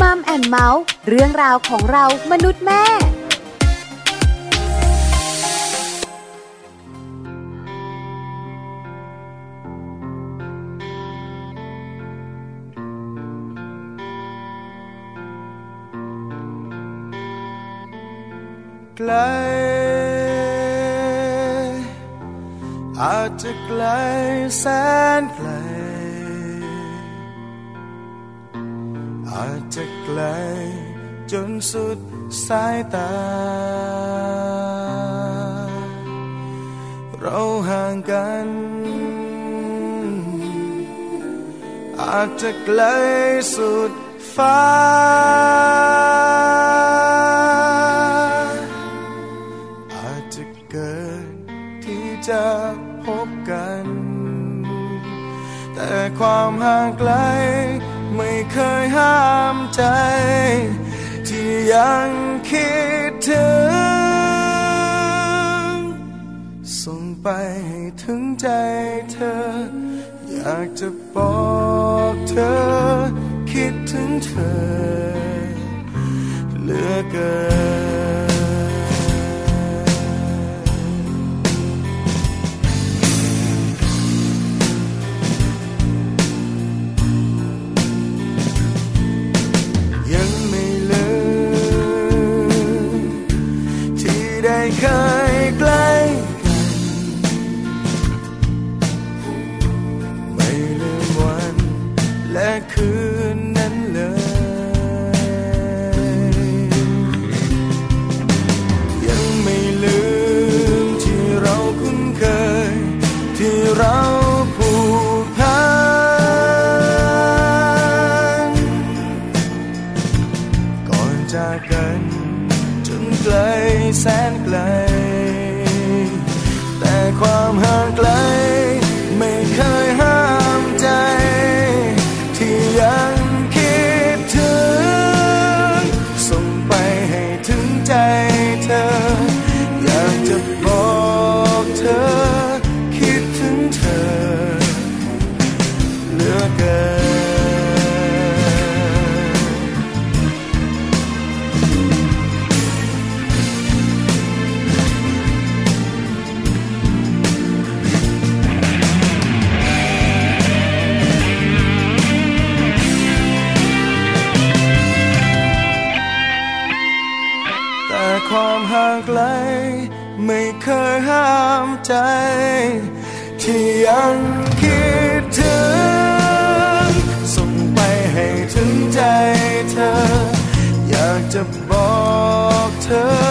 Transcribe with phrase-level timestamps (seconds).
[0.00, 2.84] มัมแอนเมาส์เรื่องราวของเรามนุษย์แม่
[18.96, 19.12] ไกล
[23.00, 23.82] อาจจะไกล
[24.58, 24.64] แส
[25.20, 25.48] นไกล
[30.04, 30.22] ไกล
[31.32, 31.98] จนสุด
[32.46, 33.12] สายตา
[37.18, 38.46] เราห่างกัน
[42.00, 42.82] อาจจะไกล
[43.56, 43.92] สุด
[44.34, 44.60] ฟ้า
[49.94, 51.26] อาจจะเกิด
[51.84, 52.44] ที่จะ
[53.04, 53.84] พบกัน
[55.74, 57.12] แต่ความห่างไกล
[58.16, 59.18] ไม่เคยห้า
[59.54, 59.82] มใจ
[61.28, 62.10] ที่ยัง
[62.50, 62.72] คิ
[63.10, 63.48] ดถึ
[65.70, 65.76] ง
[66.82, 67.28] ส่งไป
[67.66, 68.48] ให้ถึงใจ
[69.12, 69.36] เธอ
[70.32, 71.36] อยากจะบอ
[72.12, 72.54] กเธอ
[73.50, 74.54] คิดถึงเธอ
[76.62, 77.32] เหลือเกิ
[78.23, 78.23] น
[94.84, 183.23] ไเธอ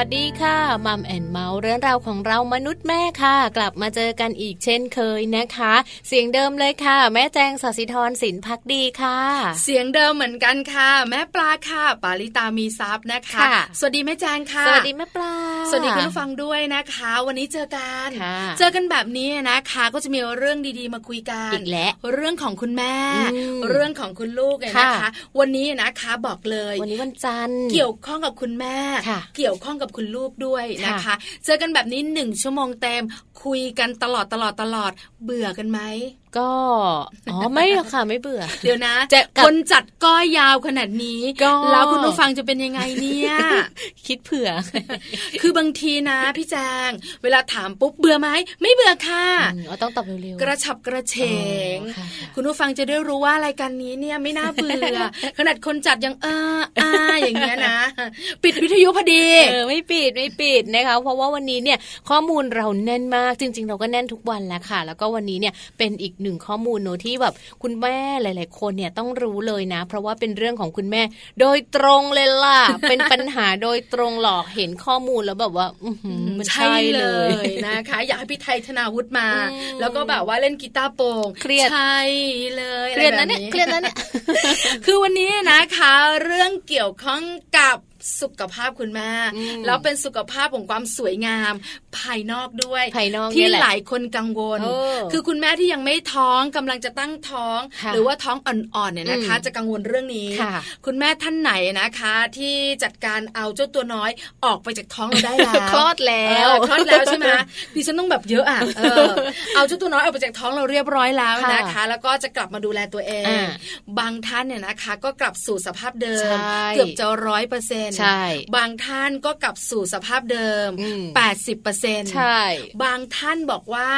[0.00, 5.74] วัสดีค่ะมัมแอนเมาส์เรื่องราวของเรามนุษย์แม่ค่ะ กลับมาเจอกันอีกเช่นเคยนะคะ
[6.08, 9.18] เสียงเดิมเลยค่ะ แม่แจงสศิธรสินพักดีค่ะ
[9.62, 15.34] เสียงเดิมเหมือนกันค่ะ แม่ปลาค่ะ ปาลิตามีซับนะคะค่ะสวัสดีแม่แจงค่ะ สวัสดีแม่ปลา
[15.70, 22.94] สวัสดีคุณผู้ฟังด้วยนะคะ วันนี้เจอกันค่ะเจอกันแบบนี้นะคะ ก็จะมีเรื่องดีๆมาคุยกันอีกแล้วเรื่องของคุณแม่
[23.34, 28.76] อืมเรื่องของคุณลูกเนี่ยนะคะค่ะวันนี้นะคะบอกเลย วันนี้วันจันทร์เกี่ยวข้องกับคุณแม่
[29.08, 31.14] ค่ะเกี่ยวข้องกับคุณลูกด้วยนะคะค่ะ
[31.44, 33.02] เจอกันแบบนี้หนึ่งชั่วโมงเต็ม
[33.44, 34.92] คุยกันตลอดตลอดตลอด
[35.24, 35.80] เบื่อกันไหม
[36.36, 36.50] ก็
[37.30, 43.34] อ๋อไม่หรอกค่ะไม่เบื่อ เดี๋ยวนะจะกลับคนจัดก็ยาวขนาดนี้ก็แล้วคุณผู้ฟังจะเป็นยังไงเนี่ย
[44.06, 44.50] คิดเผื่อ
[45.40, 46.56] คือบางทีนะพี่แจ
[46.88, 46.90] ง
[47.22, 48.28] เวลาถามปุ๊บเบื่อไหม
[48.62, 51.16] ไม่เบื่อค่ะอืมอ๋อต้องตอบเร็วๆกระฉับกระเฉ
[51.76, 54.98] งอ๋อค่ะค่ะคุณผู้ฟังจะได้รู้ว่ารายการนี้เนี่ยไม่น่าเบื่อ
[55.38, 56.26] ขนาดคนจัดยังเอ
[56.56, 56.90] ออา
[57.20, 57.78] อย่างเงี้ยนะ
[58.42, 61.78] ปิดวิทยุพอดีเออไม่ปิดไม่ปิดนะคะเพราะว่าวันนี้เนี่ย
[62.08, 71.02] ข้อมูลเราแน่นมากจริง ๆ เราก็แน่นทุกวันแหล้วค่ะ แล้วก็วันนี้เนี่ยเป็นอีกหนึ่งข้อมูลเนอะที่แบบคุณแม่หลาย ๆ คนเนี่ยต้องรู้เลยนะ เพราะว่าเป็นเรื่องของคุณแม่
[71.40, 77.32] โดยตรงเลยล่ะ เป็นปัญหาโดยตรงหลอกเห็นข้อมูลแล้วแบบว่าอือหือมันใช่เลย
[77.66, 81.98] นะคะ อยากให้พี่ไทยธนาวุฒิมาอืมแล้วก็แบบว่าเล่นกีตาร์โปร่งเครียดใช่
[82.56, 83.96] เลยเครียดอะไรนะแบบเนี่ยเครียดนะเนี่ย
[84.86, 85.92] คือวันนี้นะคะ
[86.24, 87.22] เรื่องเกี่ยวข้อง
[87.58, 87.76] กับ
[88.20, 91.52] สุขภาพคุณแม่อืมแล้วเป็นสุขภาพของความสวยงาม
[91.98, 100.54] ภายนอกด้วยภายนอกที่เนี่ยแหละหลายคนกังวลเออคือคุณแม่ที่ยังไม่ท้องกำลังจะตั้งท้องค่ะหรือว่าท้องอ่อนๆเนี่ยนะคะอืมจะกังวลเรื่องนี้ค่ะ
[100.86, 102.54] คุณแม่ท่านไหนนะคะ ที่
[102.84, 104.10] จัดการเอาเจ้าตัวน้อย
[104.44, 107.28] ออกไปจากท้องเราได้แล้วคลอดแล้วเออคลอดแล้วใช่ไหม
[107.74, 109.12] ดิฉันต้องแบบเยอะอะเออ
[109.54, 113.48] เอาเจ้าตัวน้อยออกไปจากท้องเราเรียบร้อยแล้วนะคะ แล้วก็จะกลับมาดูแลตัวเองอ่า
[113.98, 118.22] บางท่านเนี่ยนะคะ ก็กลับสู่สภาพเดิใช่มเกือบจะร้อยเปอร์เซ็นต์ใช่
[118.56, 122.40] บางท่านก็กลับสู่สภาพเดิมอืมแปดสิบเปอร์เซ็นต์ใช่
[122.84, 123.90] บางท่านบอกว่า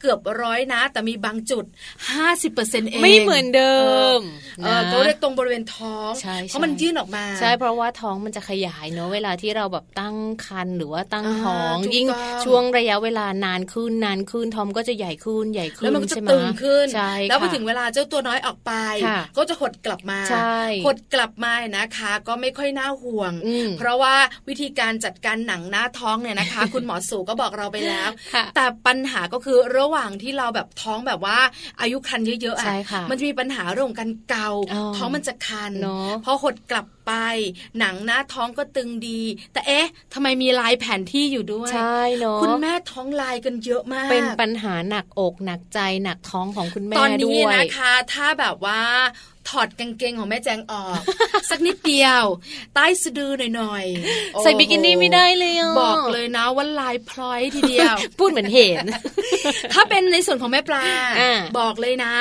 [0.00, 1.64] เกือบร้อยนะ แต่มีบางจุด
[2.10, 3.76] ห้าสิบเปอร์เซ็นต์เองไม่เหมือนเดิ
[4.18, 4.20] ม
[4.64, 10.16] เออนะเขาเรียกตรงบริเวณท้องใช่เพราะมันใช่ยื่นออกมา ใช่เพราะว่าท้องมันจะขยายเนอะเวลาที่เราแบบตั้ง
[10.46, 18.72] ครรภ์หรือว่าตั้งอ่าท้องถูกยิ่งต้องช่วงระยะเวลานานขึ้นนานขึ้นท้องก็จะใหญ่ขึ้นใหญ่ขึ้นแล้วมันก็จะใช่ไหตึงขึ้นใช่แล้วพอค่ะถึงเวลาเจ้าตัวน้อยออกไป
[19.06, 23.37] ค่ะก็จะหดกลับมาใช่หดกลับมานะคะ ก็ไม่ค่อยน่าห่วงอืม
[23.78, 24.14] เพราะว่า
[24.48, 31.38] วิธีการจัดการหนังหน้าท้องเนี่ยนะคะ คุณหมอสูก็บอกเราไปแล้วค่ะแต่ปัญหาก็คือระหว่างที่เราแบบท้องแบบว่า
[31.80, 37.12] อายุครรภ์เยอะๆใช่อะค่ะมันจะมีปัญหาเรื่องของการเกาอ๋อท้องมันจะคันเนอะพอหดกลับไป
[37.78, 39.20] หนังหน้าท้องก็ตึงดี
[39.52, 48.82] แต่เอ๊ะทำไมมีลายแผนที่อยู่ด้วยใช่เนาะคุณแม่ท้องลายกันเยอะมาก เป็นปัญหาหนักอกหนักใจหนักท้องของคุณแม่ตอนด้นี้วยนะคะ ถ้าแบบว่า
[49.48, 51.00] ถอดกางเกงของแม่แจงออก
[51.50, 52.22] สักนิดเดียว
[52.74, 58.78] ใต้สะดือหน่อยๆโอ้โหใส่บิกินี่ไม่ได้เลยอะบอกเลยนะว่าลายพลอยทีเดียว พูดเหมือนเห็น
[59.72, 60.84] ถ้าเป็นในส่วนของแม่ปลา
[61.20, 62.14] อ่าบอกเลยนะ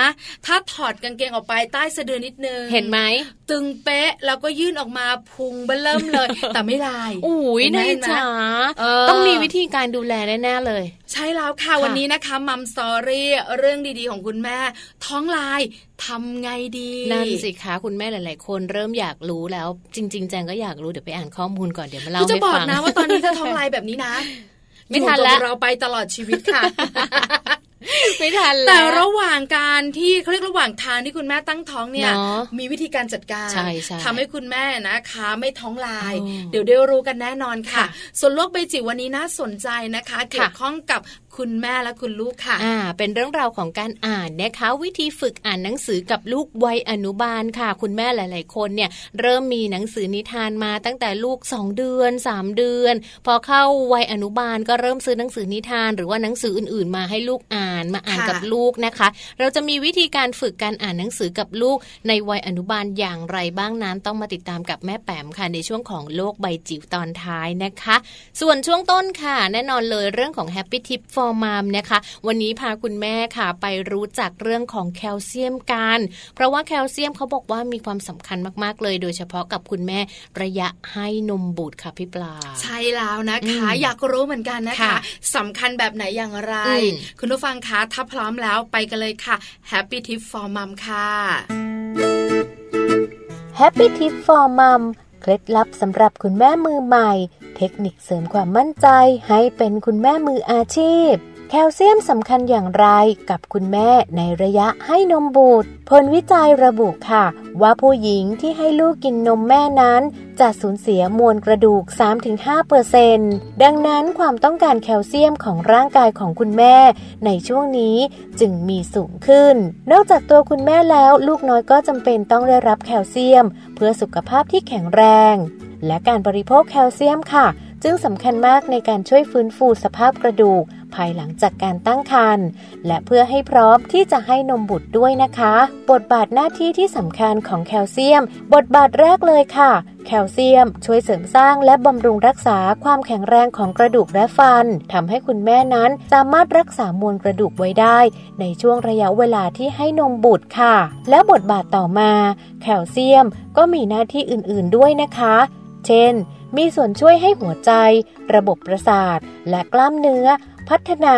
[0.45, 3.00] ถ้าถอดกางเกงออกไปใต้สะดือนิดนึง เห็นไหม
[3.49, 8.25] ตึงเป๊ะแล้วก็ยื่นออกมาพุงเบิ่มเลย แต่ไม่ลายอุ้ยเห็นไหมนายเห็นไหมจ๋า
[8.79, 10.13] เออต้องมีวิธีการดูแล
[10.44, 13.27] แน่ๆเลย ใช่แล้วค่ะค่ะวันนี้นะคะมัมสตอรี่
[13.57, 14.57] เรื่องดีๆของคุณแม่
[15.05, 15.61] ท้องลาย
[16.05, 16.49] ทำไง
[16.79, 24.13] ดีนั่นสิคะคุณแม่หลาย ๆ คนเริ่มอยากรู้แล้ว จริง ๆ แจงก็อยากรู้เดี๋ยวไปอ่านข้อมูลก่อนเดี๋ยวมาเล่าคือจะให้บอกฟังนะว่าตอนนี้ถ้าท้องลายแบบนี้นะ
[24.89, 26.61] ไม่ทันอยู่ละกับเราไปตลอดชีวิตค่ะ
[28.19, 37.87] ไม่ทันแต่แล้วระหว่างการที่เขาเรียกระหว่างทางที่คุณแม่ตั้งท้องเนี่ยเนอะมีวิธีการจัดการใช่ใช่ทำให้คุณแม่นะคะ ไม่ท้องลายอ๋อเดี๋ยวได้รู้กันแน่นอนค่ะค่ะ
[38.19, 41.01] ส่วนโลกใบจิ๋ววันนี้น่าสนใจนะคะ เกี่ยวข้องกับ
[41.37, 48.89] คุณแม่และคุณลูกค่ะ อ่า เป็นเรื่องราวของการอ่านนะคะ วิธีฝึกอ่านหนังสือกับลูกวัยอนุบาลค่ะ คุณแม่หลาย ๆ คนเนี่ย
[49.19, 52.95] เริ่มมีหนังสือนิทานมาตั้งแต่ลูก 2 เดือน 3 เดือน
[53.25, 53.63] พอเข้า
[53.93, 59.07] วัยอนุบาลก็เริ่มซื้อหนังสือนิทาน หรือว่าหนังสืออื่น ๆ มาให้ลูกอ่านมาอ่านกับลูกนะคะ
[59.39, 67.95] เราจะมีวิธีการฝึกการอ่านหนังสือกับลูกในวัยอนุบาลอย่างไรบ้างนั้นต้องมาติดตามกับแม่แปมค่ะในช่วงของโลกใบจิ๋วตอนท้ายนะคะ
[68.41, 71.97] ส่วนช่วงต้นค่ะ แน่นอนเลยเรื่องของ Happy Tip for Mom นะคะ
[72.27, 76.00] วันนี้พาคุณแม่ค่ะไปรู้จักเรื่องของแคลเซียมกัน
[76.35, 80.00] เพราะว่าแคลเซียมเขาบอกว่ามีความสำคัญมากๆเลย โดยเฉพาะกับคุณแม่
[80.41, 84.95] ระยะให้นมบุตรค่ะพี่ปลา ใช่แล้วนะคะอืมอยากรู้เหมือนกันนะคะค่ะ
[85.35, 89.35] สำคัญแบบไหนอย่างไรอืมคุณผู้ฟังคะถ้าพร้อมแล้วไปกันเลยค่ะ
[89.71, 91.07] Happy Tip for Mom ค่ะ
[93.59, 97.11] Happy Tip for Mom เค ล็ดลับสำหรับคุณแม่มือใหม่
[97.57, 98.87] เทคนิคเสริมความมั่นใจ
[99.27, 101.13] ให้เป็นคุณแม่มืออาชีพ
[101.51, 102.87] แคลเซียมสำคัญอย่างไร
[103.30, 107.25] กับคุณแม่ในระยะให้นมบุตร ผลวิจัยระบุค่ะ
[107.61, 110.01] ว่าผู้หญิงที่ให้ลูกกินนมแม่นั้น
[110.39, 111.83] จะสูญเสียมวลกระดูก
[112.92, 116.75] 3-5%ดังนั้นความต้องการแคลเซียมของร่างกายของคุณแม่
[117.25, 117.97] ในช่วงนี้
[118.39, 119.56] จึงมีสูงขึ้น
[119.92, 125.35] นอกจากตัวคุณแม่แล้วลูกน้อยก็จำเป็นต้องได้รับแคลเซียม เพื่อสุขภาพที่แข็งแรง
[125.85, 127.47] และการบริโภคแคลเซียมค่ะ
[127.83, 130.63] จึงสำคัญมากในการช่วยฟื้นฟูสภาพกระดูก
[130.95, 132.47] ภายหลังจากการตั้งครรภ์
[132.87, 135.56] และเพื่อให้พร้อมที่จะให้นมบุตรด้วยนะคะ
[135.91, 139.71] บทบาทหน้าที่ที่สำคัญของแคลเซียม บทบาทแรกเลยค่ะ
[140.06, 147.99] แคลเซียม ช่วยเสริมสร้างและบำรุงรักษาความแข็งแรงของกระดูกและฟันทำให้คุณแม่นั้นสามารถรักษามวลกระดูกไว้ได้
[148.39, 150.75] ในช่วงระยะเวลาที่ให้นมบุตรค่ะ
[151.09, 152.11] และบทบาทต่อมา
[152.61, 153.25] แคลเซียม
[153.57, 155.35] ก็มีหน้าที่อื่นๆด้วยนะคะ
[155.87, 156.13] เช่น
[156.57, 157.71] มีส่วนช่วยให้หัวใจ
[158.33, 160.27] ระบบประสาท และกล้ามเนื้อ
[160.69, 161.18] พัฒนา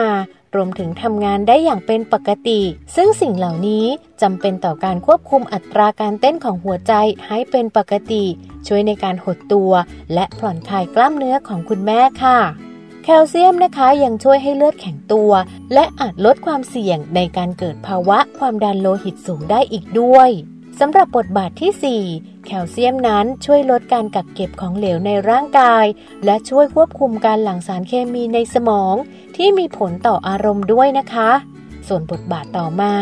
[0.56, 2.62] รวมถึงทำงานได้อย่างเป็นปกติ
[2.96, 3.86] ซึ่งสิ่งเหล่านี้
[4.22, 6.94] จำเป็นต่อการควบคุมอัตราการเต้นของหัวใจ
[7.28, 8.24] ให้เป็นปกติ
[8.68, 9.72] ช่วยในการหดตัว
[10.14, 12.40] และผ่อนคลายกล้ามเนื้อของคุณแม่ค่ะ
[13.04, 15.32] แคลเซียมนะคะยังช่วยให้เลือดแข็งตัว
[15.74, 20.32] และอาจลดความเสี่ยงในการเกิดภาวะความดันโลหิตสูงได้อีกด้วย
[20.80, 25.86] สำหรับบทบาทที่ 4 แคลเซียมนั้นช่วยลดการกักเก็บของเหลวในร่างกาย
[26.26, 28.96] และช่วยควบคุมการหลั่งสารเคมีในสมอง
[29.42, 31.32] ที่มีผลต่ออารมณ์ด้วยนะคะ
[31.88, 32.94] ส่วนบทบาทต่อมา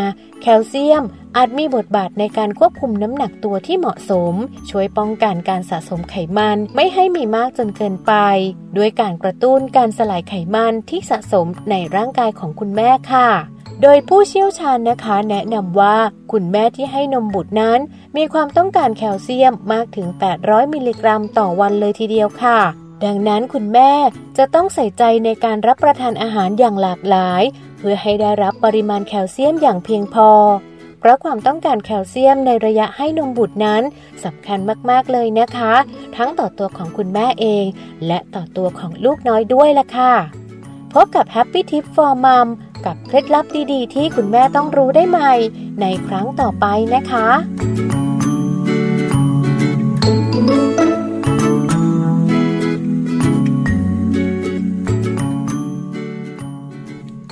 [0.41, 1.03] แคลเซียม
[1.35, 4.33] อาจมีบทบาทในการควบคุมน้ำหนักตัวที่เหมาะสม
[4.69, 8.13] ช่วยป้องกันการสะสมไขมันไม่ให้มีมากจนเกินไป
[8.77, 13.29] ด้วยการกระตุ้นการสลายไขมันที่สะสมในร่างกายของคุณแม่ค่ะ
[13.81, 15.97] โดยผู้เชี่ยวชาญนะคะ แนะนำว่า
[16.31, 17.79] คุณแม่ที่ให้นมบุตรนั้น
[18.17, 20.07] มีความต้องการแคลเซียมมากถึง
[20.41, 22.59] 800 มิลลิกรัมต่อวันเลยทีเดียวค่ะ
[23.05, 23.91] ดังนั้นคุณแม่
[24.37, 27.43] จะต้องใส่ใจในการรับประทานอาหารอย่างหลากหลาย
[27.77, 30.29] เพื่อให้ได้รับปริมาณแคลเซียมอย่างเพียงพอ
[30.99, 33.81] เพราะความต้องการแคลเซียมในระยะให้นมบุตรนั้น
[34.23, 35.73] สำคัญมากๆเลยนะคะ
[36.17, 37.65] ทั้งต่อตัวของคุณแม่เอง
[38.07, 40.13] และต่อตัวของลูกน้อยด้วยล่ะค่ะ
[40.93, 42.47] พบกับ Happy Tip for Mom
[42.85, 45.33] กับเคล็ดลับดีๆ ที่คุณแม่ต้องรู้ได้ใหม่
[45.81, 47.27] ในครั้งต่อไปนะคะ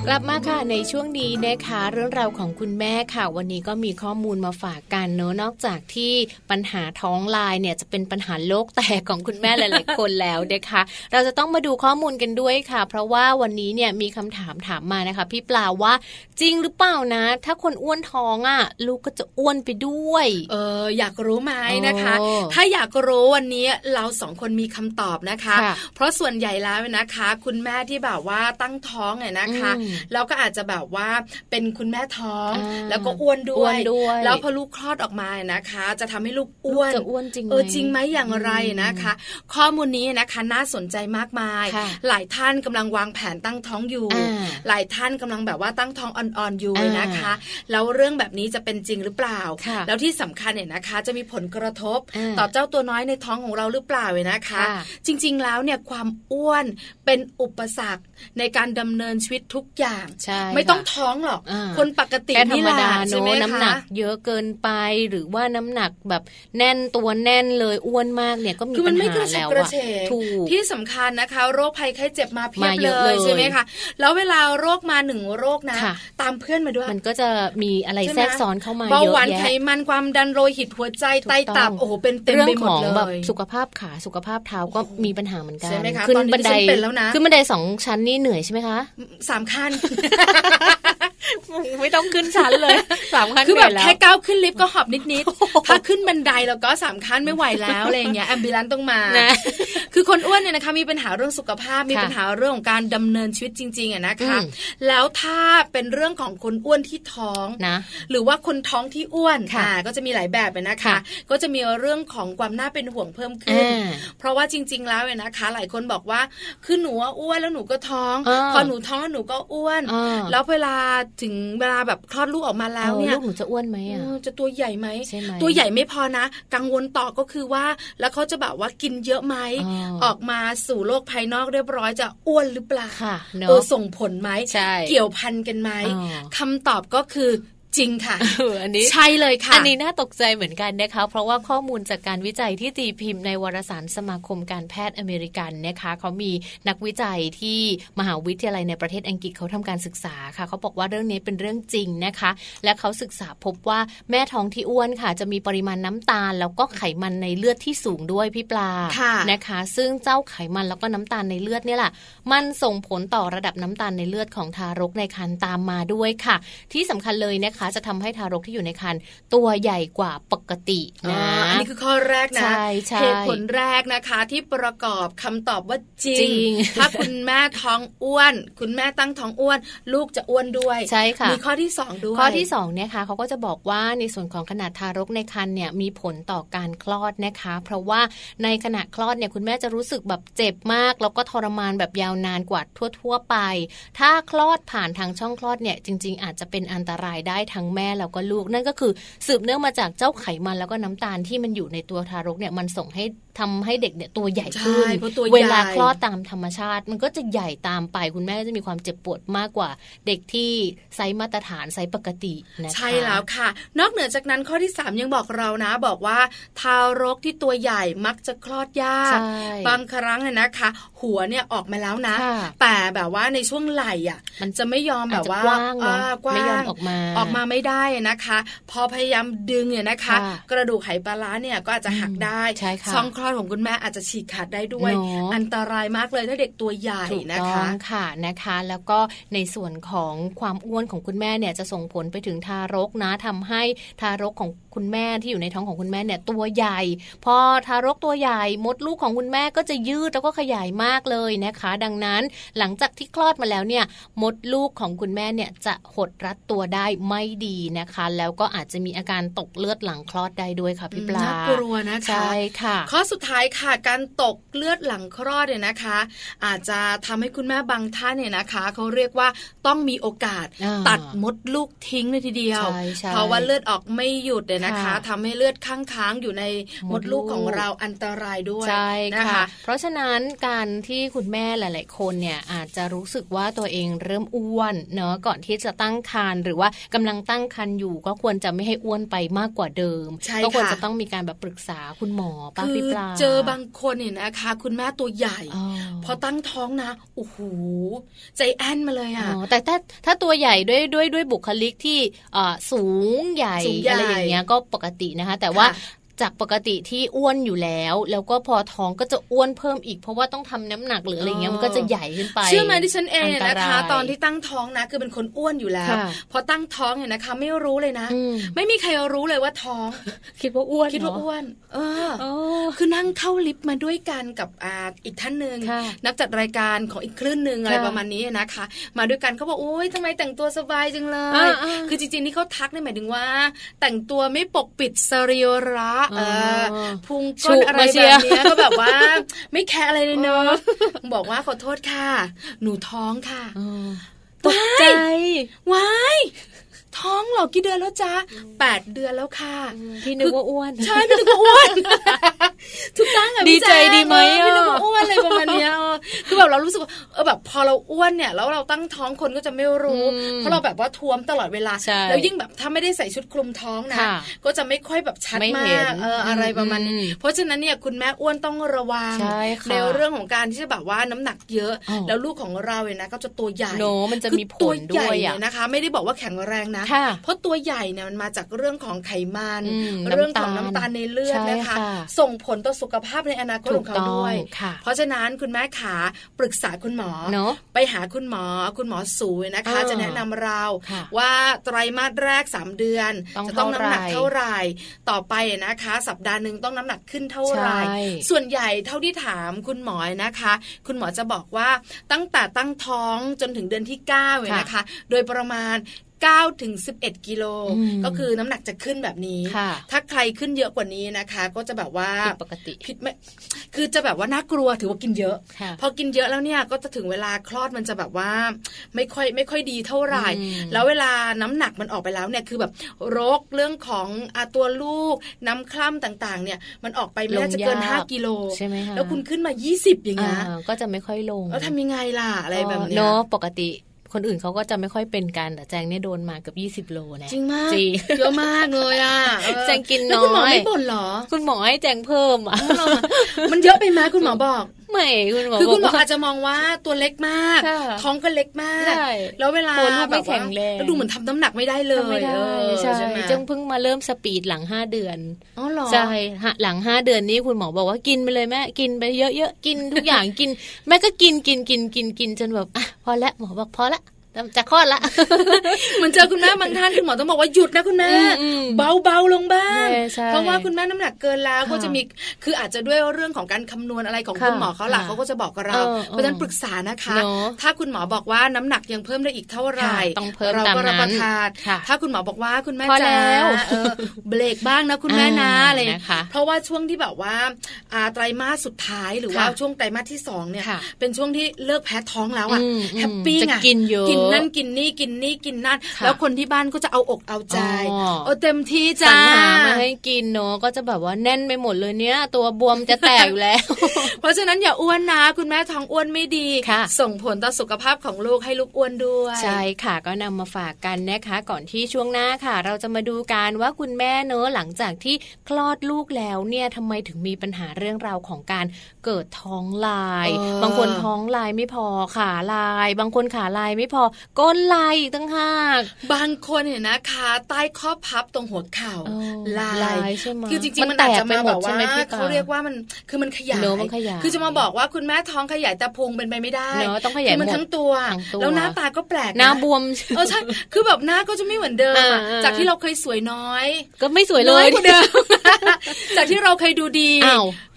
[0.08, 6.12] กลับมาค่ะในช่วงนี้นะคะ เรื่องราวของคุณแม่ค่ะ วันนี้ก็มีข้อมูลมาฝากกันเนอะนอกจากที่
[6.50, 10.80] ปัญหาท้องลายเนี่ยจะเป็นปัญหาโลกแตกของคุณแม่หลายๆคนแล้วนะคะ
[11.12, 15.92] เราจะต้องมาดูข้อมูลกันด้วยค่ะ เพราะว่าวันนี้เนี่ยมีคำถามถามมานะคะ พี่ปลาว่า
[16.40, 21.52] จริงหรือเปล่านะ ถ้าคนอ้วนท้องอะ ลูกก็จะอ้วนไปด้วย เอออยากรู้ไหม
[21.86, 31.08] นะคะโอ้ถ้าอยากรู้วันนี้เราสองคนมีคำตอบนะคะค่ะเพราะส่วนใหญ่แล้วนะคะ คุณแม่ที่แบบว่าตั้งท้องเนี่ยนะคะอืมแล้วก็อาจจะแบบว่า
[31.50, 39.12] เป็นคุณแม่ท้องอ่าแล้วก็อ้วนด้อ้ววยนด้วย แล้วพอลูกคลอดออกมานะคะ จะทำให้ลูกอ้วนลูกจะอ้วนจริงไหมเออจริงไหมอย่างไรนะคะ
[39.54, 47.32] ข้อมูลนี้นะคะน่าสนใจมากมายค่ะหลายท่านกำลังวางแผนตั้งท้องอยู่อ่าหลายท่านกำลังแบบว่าตั้งท้องอ่อนๆอยู่อ่านะคะ
[47.70, 56.66] แล้วเรื่องแบบนี้จะเป็นจริงหรือเปล่าค่ะแล้วที่สำคัญเนี่ยนะคะ จะมีผลกระทบอ่าต่อเจ้าตัวน้อยในท้องของเราหรือเปล่าเนี่ยนะคะค่ะจริง ๆ แล้วเนี่ยความอ้วน
[57.04, 58.02] เป็นอุปสรรค
[58.38, 59.85] ในการดำเนินชีวิตทุกอย่าง
[60.24, 64.68] ใช่ไม่ต้องค่ะท้องหรอกอ่าคนปกติแค่ธรนี่รแหมละดาใช่เนไหมอะน้ำหนัคะกเยอะเกินไป
[65.10, 66.22] หรือว่าน้ำหนักแบบ
[66.58, 73.62] แน่นตัวแน่นเลยอ้วนมากเนี่ยก็มีคือมัปันญไม่กหาระฉับแล้วกระอะเฉงถูกที่สำคัญนะคะ โรคภัยไข้เจ็บมาเพียบมาเยเลอะเลยยใช่ไหมคะ
[74.00, 77.28] แล้วเวลาโรคมาหนึ่งโรคนะค่ะตามเพื่อนมาด้วย มันก็จะ
[77.62, 88.78] มีอะไรใช่ไหมแทรกซ้อนเข้ามาเบาเยอะหวานไขแยะมันความดันโลหิตหัวใจถูกไตตับต้องโอ้โหเป็นเต็มเรื่อไปงหมขดองเลแบบยสุขภาพขาสุขภาพเท้าก็มีปัญหาเหมือนกันใช่ไหมคะขึ้นตอนนี้บันไดดิฉันเป็นแล้วนะขึ้นบันไดสองชั้นนี่เหนื่อยใช่ไหมคะ
[89.28, 89.70] สามขั้น
[91.80, 92.76] ไม่ต้องขึ้นชั้นเลย
[93.14, 99.30] สามขั้นคือแบบเหนื่ยล้วแค่ก้าวขึ้นลิฟต์ก็หอบนิดๆถ้าขึ้นบันไดแล้วก็สามขั้นไม่ไหวแล้วอะไรอย่างเงี้ยแอมบิลันต้องมานะ
[99.94, 104.50] คือคนอ้วนเนี่ยนะคะมีปัญหาเรื่องสุขภาพมีค่ะปัญหาเรื่องของการดำเนินชีวิตจริงๆอะนะคะอืม
[104.88, 105.40] แล้วถ้า
[105.72, 107.76] เป็นเรื่องของคนอ้วนที่ท้องนะ
[108.10, 110.98] หรือว่าคนท้องที่อ้วนค่ะอ่าก็จะมีหลายแบบอะนะคะค่ะ
[111.30, 113.86] ก็จะมีเรื่องของความน่าเป็นห่วงเพิ่มขึ้นอ่า
[114.18, 116.20] เพราะว่าจริง ๆ แล้วเนี่ยนะคะ หลายคนบอกว่า
[116.64, 120.74] คือหนูว่าอ้วนแล้วหนูก็ท้องอ่าพอหนูท้องแล้วหนูก็อ้วนอ่าแล้วเวลา
[121.22, 127.64] ถึงเวลาแบบคลอดลูกออกมาแล้วเนี่ยออลูกหนูจะอ้วนไหมอะเออจะตัวใหญ่ไหมใช่ไหมตัวใหญ่ไม่พอนะ กังวลต่อก็คือว่า
[128.00, 137.30] แล้วเขาจะแบบว่ากินเยอะไหมอ๋อออกมาสู่โลกภายนอกเรียบร้อยจะอ้วนหรือเปล่าค่ะเนอะเออส่งผลไหมใช่เกี่ยวพันกันไหมอ๋อคำตอบก็คือ
[137.78, 146.32] จริงค่ะเอออันนี้ใช่เลยค่ะ อันนี้น่าตกใจเหมือนกันนะคะ เพราะว่าข้อมูลจากการวิจัยที่ตีพิมพ์ในวารสารสมาคมการแพทย์อเมริกันนะคะเขามี
[146.68, 147.60] นักวิจัยที่
[147.98, 152.30] มหาวิทยาลัยในประเทศอังกฤษเขาทำการศึกษาค่ะเขาบอกว่าเรื่องนี้เป็นเรื่องจริงนะคะ
[152.64, 153.80] และเขาศึกษาพบว่า
[154.10, 161.92] แม่ท้องที่อ้วนค่ะ จะมีปริมาณน้ำตาล แล้วก็ไขมันในเลือดที่สูงด้วยพี่ปลาค่ะนะคะ ซึ่งเจ้าไขมันแล้วก็น้ำตาลในเลือดเนี่ยแหละ
[162.32, 166.36] มันส่งผลต่อระดับน้ำตาลในเลือดของทารกในครรภ์ตามมาด้วยค่ะ
[166.72, 169.00] ที่สำคัญเลยนะคะจะทำให้ทารกที่อยู่ในครรภ์
[169.34, 179.58] ตัวใหญ่กว่าปกติอ๋อนะอันอันนี้คือข้อแรกนะใช่ใช่เหตุผลแรกนะคะที่ประกอบคำตอบว่าจริจริงถ้าคุณแม่ท้องอ้วน คุณแม่ตั้งท้องอ้วน
[179.92, 188.00] ลูกจะอ้วนด้วยใช่ค่ะมีข้อที่สองด้วย ข้อที่2เนี่ยค่ะเขาก็จะบอกว่าในส่วนของขนาดทารกในครรภ์เนี่ยมีผลต่อการคลอดนะคะ เพราะว่า
[188.44, 192.62] ในขณะคลอดเนี่ยคุณแม่จะรู้สึกแบบเจ็บมาก แล้วก็ทรมานแบบยาวนานกว่า
[193.00, 193.36] ทั่ว ๆ ไป
[193.98, 198.92] ถ้าคลอดผ่านทางช่องคลอดเนี่ยจริง ๆ อาจจะเป็นอันตรายได้ทั้งแม่แล้วก็ลูก นั่นก็คือ
[199.26, 203.04] สืบเนื่องมาจากเจ้าไขมันแล้วก็น้ำตาลที่มันอยู่ในตัวทารกเนี่ยมันส่งให้
[203.38, 209.70] ทำให้เด็กเนี่ยตัวใหญ่ขึ้นใช่เพราะตัวใหญ่เวลาคลอดตามธรรมชาติ มันก็จะใหญ่ตามไปคุณแม่ก็จะมีความเจ็บปวดมากกว่า
[210.06, 210.50] เด็กที่
[210.96, 213.48] ไซส์มาตรฐานไซส์ปกตินะคะใช่แล้วค่ะ
[213.78, 216.18] นอกเหนือจากนั้นข้อที่ 3 ยังบอกเรานะ บอกว่า
[216.60, 220.68] ทารกที่ตัวใหญ่มักจะคลอดยากใช่บางครั้งเนี่ยนะคะ
[221.00, 228.38] หัวเนี่ยออกมาแล้วนะค่ะแต่แบบว่าในช่วงไหล่อะ มันจะไม่ยอมแบบว่าอาจจะกว้างเนอะอ่ากว้างไม่ยอมออกมาออกมาไม่ได้นะคะ
[228.70, 238.98] พอพยายามดึงเนี่ยนะคะค่ะกระดูกไหปลาร้าเนี่ยก็อาจจะหักได้ใช่ค่ะช่องคลอดของคุณแม่อาจจะฉีกขาดได้ด้วยเนอะอันตรายมากเลยถ้าเด็กตัวใหญ่ถูกนะต้อคะงค่ะนะคะ แล้วก็
[239.34, 243.62] ในส่วนของความอ้วนของคุณแม่เนี่ยจะส่งผลไปถึงทารกนะทำให้
[244.00, 246.80] ทารกของ คุณแม่ที่อยู่ในท้องของคุณแม่เนี่ยตัวใหญ่
[247.24, 252.22] พอทารกตัวใหญ่มดลูกของคุณแม่ก็จะยืดแล้วก็ขยายมากเลยนะคะ ดังนั้น
[252.58, 253.84] หลังจากที่คลอดมาแล้วเนี่ย
[254.22, 265.98] มดลูกของคุณแม่เนี่ยจะหดรัดตัวได้ไม่ดีนะคะ แล้วก็อาจจะมีอาการตกเลือดหลังคลอดได้ด้วยค่ะพี่ปลาน่ากลัวนะคะใช่ค่ะข้อสุดท้ายค่ะการตกเลือดหลังคลอดเนี่ยนะคะ
[266.44, 269.28] อาจจะทำให้คุณแม่บางท่านเนี่ยนะคะเขาเรียกว่า
[269.66, 276.44] ต้องมีโอกาสอ่าตัดมดลูกทิ้งเลยทีเดียวใช่ใช่เพราะว่าเลือดออกไม่หยุดเนี่ยนะคะค่ะทำให้เลือดข้างค้างอยู่ใน
[276.90, 295.64] มดลูกมดลูกของเราอันตรายด้วยใช่นะค่ะคะเพราะฉะนั้นการที่คุณแม่หลาย ๆ คนเนี่ยอาจจะรู้สึกว่าตัวเองเริ่มอ้วนเนาะก่อนที่จะตั้งครรภ์หรือว่ากำลังตั้งครรภ์อยู่ก็ควรจะไม่ให้อ้วนไปมากกว่าเดิมใช่ก็ควรค่ะจะต้องมีการแบบปรึกษาคุณหมอป้าคืพี่อปลาเจอบางคนเนี่ยนะคะ คุณแม่ตัวใหญ่อ๋อ
[296.04, 297.36] พอตั้งท้องนะโอ้โห
[298.36, 301.98] ใจแอนมาเลยอะอ๋อแต่ถ้าถ้าตัวใหญ่ด้วยด้วยด้วยบุคลิกที่
[302.34, 302.84] เอ่อสู
[303.20, 305.66] งใหญ่สูงใหญ่อะไรอย่างเงี้ยก็ปกตินะคะ แต่ว่า
[306.20, 319.88] จากปกติที่อ้วนอยู่แล้ว แล้วก็พอท้องก็จะอ้วนเพิ่มอีก เพราะว่าต้องทำน้ำหนักหรืออะไรเงี้ยมันก็จะใหญ่ขึ้นไป เชื่อไหมดิฉันเองเนี่ยอันะนตคะรายตอนที่ตั้งท้องนะ คือเป็นคนอ้วนอยู่แล้วค่ะพอตั้งท้องเนี่ยนะคะ ไม่รู้เลยนะอืมไม่มีใครรู้เลยว่าท้อง
[320.42, 321.44] คิดว่าอ้วนคิดว่าเนอะอ้วน
[321.74, 322.30] เออโอ้
[322.76, 328.64] คือนั่งเข้าลิฟต์มาด้วยกันกับอาอีกท่านหนึ่งค่ะนักจัดรายการของอีกคลื่นหนึ่งอะไรค่ะประมาณนี้นะคะ
[328.98, 333.24] มาด้วยกันเขาบอกโอ้ยทำไมแต่งตัวสบายจังเลอ่ายอ่าคือจริงๆนี่เขาทักเนี่ยหมายถึงว่า
[333.80, 335.40] แต่งตัวไม่ปกปิดสรี
[335.74, 336.20] ระเอ
[336.60, 338.96] ออ๋อพุงฉุก้นอะไรมาเชีแบยร์บเนี้ยก็แบบว่า
[339.52, 340.50] ไม่แคร์อะไรเลยเนอะ
[341.12, 342.08] บอกว่าขอโทษค่ะ
[342.62, 343.88] หนูท้องค่ะอ๋อ
[344.44, 344.84] ตกใจ
[345.72, 346.18] ว้าย
[346.98, 348.12] ท้องเหรอกี่เดือนแล้วจ๊ะ
[348.60, 349.56] แปดเดือนแล้วค่ะ
[350.04, 351.74] พี่นึกว่าอ้วน ใช่พี่นึกว่าอ้วน
[352.96, 355.96] ถูกต้องอะดีพี่ใจแจ๊คดีไหมอะพี่นึกว่าอ้วนอะไรประมาณเนี้ยเออ
[356.28, 385.96] คือแบบเรารู้สึกว่าเออแบบพอเราอ้วนเนี่ยแล้วเราตั้งท้องคนก็จะไม่รู้อืมเพราะเราแบบว่าท้วมตลอดเวลาใช่แล้วยิ่งแบบถ้าไม่ได้ใส่ชุดคลุมท้องนะค่ะก็จะไม่ค่อยแบบชัดไม่มาเห็นกเอออะไรประมาณนี้อืมเพราะฉะนั้นเนี่ยคุณแม่อ้วนต้องระวังใช่ค่ะในเรื่องของการที่จะแบบว่าน้ำหนักเยอะอ้าวแล้วลูกของเราเนี่ยนะก็จะตัวใหญ่โนมันจะมีผตัวลใหด้ญ่วยเนี่อะยนะคะ ไม่ได้บอกว่าแข็งแรงนะค่ะเพราะตัวใหญ่เนี่ยมันมาจากเรื่องของไขมันอืมเรื่องของน้ำน้ำตาตาลลในเลือดใช่นะคะค่ะส่งผลต่อสุขภาพในอนาคตของเขาด้วยถูกต้องค่ะเพราะฉะนั้นคุณแม่ขา
[386.38, 388.44] ปรึกษาคุณหมอเนอะไปหาคุณหมอ
[388.78, 391.32] คุณหมอสูนะคะอ่าจะแนะนำเราค่ะว่า
[391.64, 394.58] ไตรมาสแรก 3 เดือนต้องจะต้องน้ำหนักเท่าเท่าไหไหร่ร่
[395.10, 395.34] ต่อไป
[395.66, 397.98] นะคะ สัปดาห์หนึ่งต้องน้ำหนักขึ้นเท่าไหร่ใช่
[398.30, 400.52] ส่วนใหญ่เท่าที่ถามคุณหมอนะคะ
[400.86, 401.68] คุณหมอจะบอกว่า
[402.12, 405.76] ตั้งแต่ตั้งท้องจนถึงเดือนที่9เนี่ยนะคะ โดยประมาณ
[406.24, 407.44] 9ถึง11 กิโล
[407.76, 413.12] อืมก็คือน้ำหนักจะขึ้นแบบนี้ค่ะถ้าใครขึ้นเยอะกว่านี้นะคะ ก็จะแบบว่าผิดปกติผิดไม่
[413.74, 418.30] คือจะแบบว่าน่ากลัวถือว่ากินเยอะค่ะพอกินเยอะแล้วเนี่ยก็จะถึงเวลาคลอดมันจะแบบว่า
[418.94, 421.10] ไม่ค่อยไม่ค่อยดีเท่าไหร่อืมแล้วเวลา
[421.42, 422.72] น้ำหนักมันออกไปแล้วเนี่ยคือแบบ
[423.10, 433.70] โรคเรื่องของอาตัวลูกน้ำคล่ำต่างๆ เนี่ยมันออกไปไม่น่าจะเกินลงยาก5กิโลใช่ไหมคะแล้วคุณขึ้นมา 20 อย่างเงี้ยอ่าก็จะไม่ค่อยลง แล้วทำยังไงล่ะอะไรแบบเนี้ยเนาะปกติ
[434.16, 442.58] คนอื่นเขาก็จะไม่ค่อยเป็นกันแต่แจงเนี่ยโดนมาเกือบ20โลนะจริงมากจริงเยอะมากเลยอะเออแจงกินแล้วคุณหมอน้อยไม่บ่นเหรอ คุณหมอให้แจงเพิ่มอะ
[443.52, 455.18] มันเยอะไปไหมคุณหมอบอกไม่คุณหมอคือคุณหมอบอกว่าอาจจะมองว่าตัวเล็กมากค่ะท้องก็เล็กมากใช่แล้วเวลาตัวลูกไม่บบว่าแข็งแรงแล้วดูเหมือนทำน้ำหนักไม่ได้เลยทำไม่ได้เออใช่ใช่ไหมจังเพิ่งมาเริ่มสปีดหลังห้าเดือน
[455.58, 456.06] อ๋อเหรอใช่
[456.44, 460.50] ฮะหลังห้าเดือนนี้คุณหมอบอกว่ากินไปเลยแม่กินไปเยอะๆกินทุกอย่างกิน
[460.86, 464.00] แม่ก็กินกินกินกินกินจนแบบอะพอละหมอบอกพอละ
[464.56, 465.00] จะคลอดละ
[466.02, 468.10] มันเจอคุณแม่บางท่านคุณหมอต้องบอกว่าหยุดนะคุณแม่
[468.76, 469.86] เบาเบาลงบ้าง
[470.28, 472.00] เพราะว่าคุณแม่น้ำหนักเกินแล้วก็จะมี
[472.44, 477.16] คืออาจจะด้วยเรื่องของการคำนวณอะไรของคุณหมอเขาหลักเขาก็จะบอกกับเราเพราะฉะนั้นปรึกษานะคะ
[477.60, 481.48] ถ้าคุณหมอบอกว่าน้ำหนักยังเพิ่มได้อีกเท่าไหร่ต้องเพิ่มเราก็รับประทาน
[481.88, 483.16] ถ้าคุณหมอบอกว่าคุณแม่จ๋า
[484.28, 485.80] เบรกบ้างนะคุณแม่นะอะไร
[486.30, 487.34] เพราะว่าช่วงที่แบบว่า
[488.12, 490.64] ไตรมาสสุดท้ายหรือว่าช่วงไตรมาสที่สองเนี่ย
[490.98, 492.60] เป็นช่วงที่เลิกแพ้ท้องแล้วอะ
[492.98, 497.58] happy ไงกินเยอะกินนั่นกินนี่กินนี่กินนั่นแล้วคนที่บ้านก็จะเอาอกเอาใจ
[498.24, 499.16] โอ้เต็มที่จ้า
[499.66, 503.62] มาให้กินเนาะก็จะแบบว่าแน่นไปหมดเลยเนี้ยตัวบวมจะแตกอยู่แล้ว
[504.20, 506.48] เพราะฉะนั้นอย่าอ้วนนะ คุณแม่ท้องอ้วนไม่ดี
[507.00, 515.14] ส่งผลต่อสุขภาพของลูกให้ลูกอ้วนด้วยใช่ค่ะก็นำมาฝากกันนะคะ ก่อนที่ช่วงหน้าค่ะ เราจะมาดูกันว่าคุณแม่เนอะหลังจากที่
[515.48, 518.66] คลอดลูกแล้วเนี่ยทำไมถึงมีปัญหาเรื่องราวของการ
[519.04, 520.28] เกิดท้องลาย
[520.62, 521.86] บางคนท้องลายไม่พอ
[522.16, 524.02] ขาลาย บางคนขาลายไม่พอ
[524.38, 525.80] ก้นลายอีกตั้งหาก
[526.12, 528.94] บางคนเนี่ยนะคะ ใต้ข้อพับตรงหัวเข่า
[529.58, 529.72] ลา
[530.08, 531.74] ยใช่ไหมคือจริงๆมันอาจจะมาบอกว่า
[532.10, 532.74] เขาเรียกว่ามัน
[533.08, 533.62] คือมันขยาย
[534.22, 537.92] คือจะมาบอกว่าคุณแม่ท้องขยายแต่พุงเป็นไปไม่ได้เนอะต้องขยายมันทั้งตัว
[538.40, 539.82] แล้วหน้าตาก็แปลกหน้าบวม
[540.16, 540.38] เออใช่
[540.72, 541.96] คือแบบหน้าก็จะไม่เหมือนเดิม
[542.44, 543.64] จากที่เราเคยสวยน้อย
[544.02, 545.22] ก็ไม่สวยเลยเดิม
[546.16, 547.10] จากที่เราเคยดูดี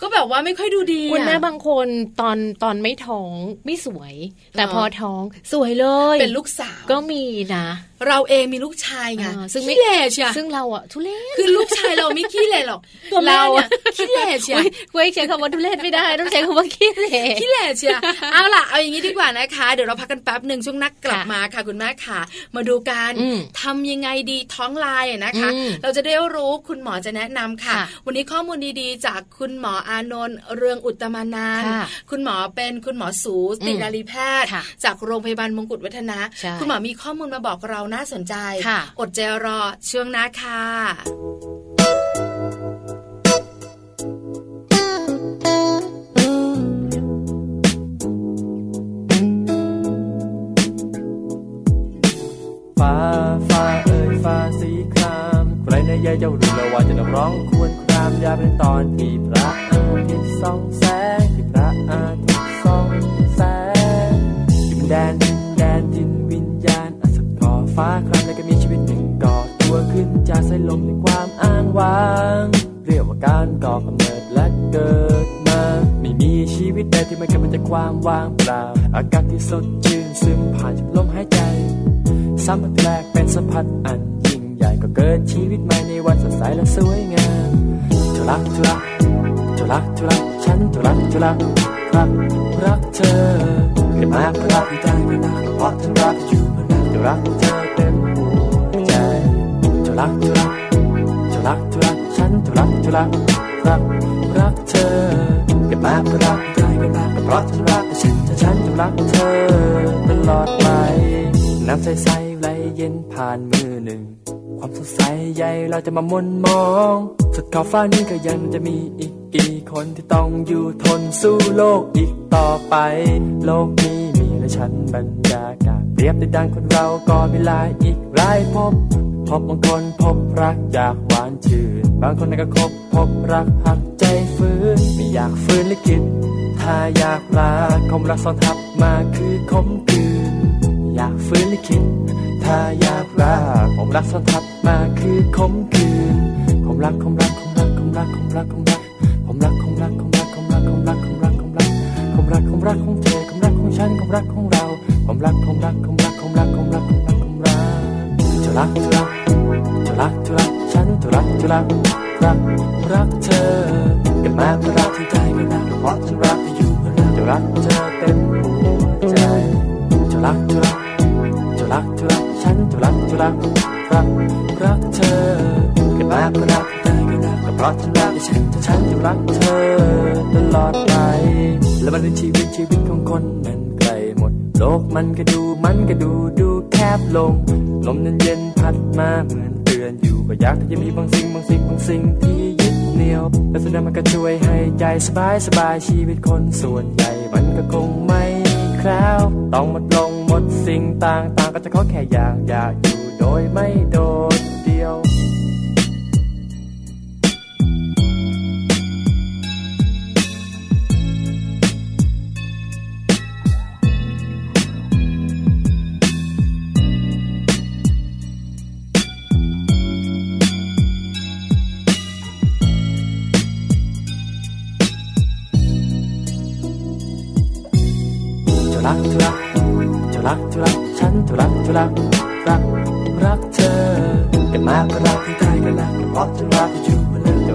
[0.01, 1.87] ก็แบบว่าไม่ค่อยดูดีคุณแม่บางคน
[2.21, 3.33] ตอนตอนไม่ท้อง
[3.65, 4.13] ไม่สวย
[4.57, 5.21] แต่พอท้อง
[5.53, 7.23] สวยเลยเป็นลูกสาวก็มี
[7.55, 7.65] นะ
[8.07, 12.81] เราเองมีลูกชายไงซึ่งไม่เล่เชียซึ่งเราอะทุเรศคือลูกชายเราไม่ขี้เล่หรอก
[13.11, 14.57] ตัวเราเนี่ยขี้เล่เชีย
[14.93, 17.97] เว้ยใช้คำว่าทุเรศไม่ได้ต้องใช้คำว่าขี้เล่ขี้เล่เชีย
[18.33, 22.19] เอาล่ะเอาอย่างนี้ดีกว่านะคะ เดี๋ยวเราพักกันแป๊บหนึ่งช่วงนักกลับมาค่ะคุณแม่ค่ะ
[22.55, 23.11] มาดูการ
[23.61, 25.49] ทำยังไงดีท้องลายนะคะ
[25.83, 31.63] เราจะได้รู้คุณหมอจะแนะนำค่ะ วันนี้ข้อมูลดีๆ จากคุณหมออานนท์เรืองอุตมานาน
[32.09, 33.35] คุณหมอเป็นคุณหมอสู
[33.65, 34.49] ตินารีแพทย์
[34.83, 36.19] จากโรงพยาบาลมงกุฎวัฒนะ
[36.59, 38.35] คุณหมอมีข้อมูลมาบอกเราน่าสนใจ
[38.99, 41.69] อดใจรอช่วงหน้าค่ะ
[52.79, 52.95] ฟ้า
[53.49, 60.83] ฟ้าเอ่ยฟ้าสีครามใครในยายเจ้ารู้แล้วว่าจะนักร้องควรครามยาเป็นตอนที่พระอาทิตย์ส่องแส
[61.19, 62.87] งที่พระอาทิตย์ส่อง
[63.35, 63.41] แส
[64.09, 64.11] ง
[64.69, 65.28] ดินแดนดินแดน
[67.79, 72.03] ฟ้าครามแล้วก็มีชีวิตหนึ่งก่อตัวขึ้นจากสายลมในความอ้างว้า
[72.41, 72.43] ง
[72.85, 75.61] เรียกว่าการก่อกำเนิดและเกิดมา
[76.01, 78.63] ไม่มีชีวิตใดที่ไม่เกิดมาจากความว่างเปล่า
[78.95, 81.39] อากาศที่สดชื่นซึมผ่านจากลมหายใจ
[82.45, 87.51] สัมผัสแรกเป็นสัมผัสอันยิ่งใหญ่ก็เกิดชีวิตใหม่ในวันสดใสและสวยงาม
[88.15, 88.83] จะรักจะรัก
[89.57, 91.37] จะรักจะรักฉันจะรักจะรัก
[91.95, 92.09] รัก
[92.65, 93.19] รักเธอ
[93.95, 97.58] เกิดมาเพื่อรักที่ใจไม่นานเพราะฉันรักอยู่มานานจะรักเธอ
[99.99, 100.51] รักจะรัก
[101.33, 103.09] จะรักจะรักฉันจะรักจะรัก
[103.67, 103.81] รัก
[104.39, 104.89] รักเธอ
[105.67, 109.35] เกิดมาเพื่อรักที่ใจไม่นานเพราะฉันรักฉันจะฉันจะรักเธอ
[110.07, 110.67] ตลอดไป
[111.67, 114.01] น้ำใสๆไหลเย็นผ่านมือหนึ่ง
[114.59, 114.99] ความสดใส
[115.35, 116.95] ใหญ่เราจะมามนมอง
[117.35, 122.75] สุดขอบฟ้านี้ก็ยังจะมีอีกกี่คนที่ต้องอยู่ทนสู้โลกอีกต่อไป
[123.45, 128.73] โลกนี้มีและฉันบรรยากาศเปรียบในดังคนเราก็มีลายอีกรายพบ
[129.29, 136.03] พบบางคนพบรักอยากหวานชื่น บางคนก็คบพบรักหักใจฟื้นไม่อยากฟื้นลิขิต
[136.61, 140.33] ถ้าอยากรักคมรักซ้อนทับมาคือคมคืน
[140.95, 141.83] อยากฟื้นลิขิต
[142.43, 146.15] ถ้าอยากรักผมรักซ่อนทับมาคือคมคืน
[146.65, 148.77] ผมรักผมรักผมรักผมรักผมรักผมรัก
[149.25, 151.71] ผมรักผมรักผมรักผมรักผมรักผมรักผมรัก
[152.15, 154.63] ผมรักผมรักของเธอผมรักของฉันผมรักของเรา
[155.05, 157.57] ผมรักผมรักผมรักผมรักผมรักผมรักผมรัก
[158.43, 158.98] จะรักจะ
[161.41, 161.65] จะรัก
[162.23, 162.39] รัก
[162.93, 163.47] รักเธอ
[164.19, 168.17] เกิดมาเพื่อรักที่ใจก็รักเพราะฉันรักที่อยู่เพื่อรักจะรักเธอเต็ม
[168.61, 169.15] หัวใจ
[170.11, 170.77] จะรักจะรัก
[171.59, 173.35] จะรักเธอฉันจะรักจะรัก
[173.93, 174.07] รัก
[174.63, 175.17] รักเธอ
[175.93, 179.61] เกิดมาเพื่อรักเธอก็รักก็เพราะฉันรักที่ฉันจะฉันจะรักเธอ
[180.33, 180.93] ตลอดไป
[181.81, 187.33] และมันเป็นชีวิตชีวิตของคนนั้นไกลหมดโลกมันก็ดูมันก็ดูดูแคบลง
[187.85, 189.53] ลมเย็นๆพัดมาเหมือน
[190.45, 198.23] อนอยู่ก็อยากที่จะมีบางสิ่งบางสิ่งบางสิ่งที่ยึดเหนี่ยวและสุดท้ายมันก็ช่วยให้ใจสบายสบายชีวิตคนส่วนใหญ่มันก็คงไม่
[198.79, 199.21] แคล้ว
[199.53, 203.97] ต้องหมดลงหมดสิ่งต่างต่างก็จะขอแค่อย่างอยากอยู่โดยไม่โด
[204.28, 204.28] ด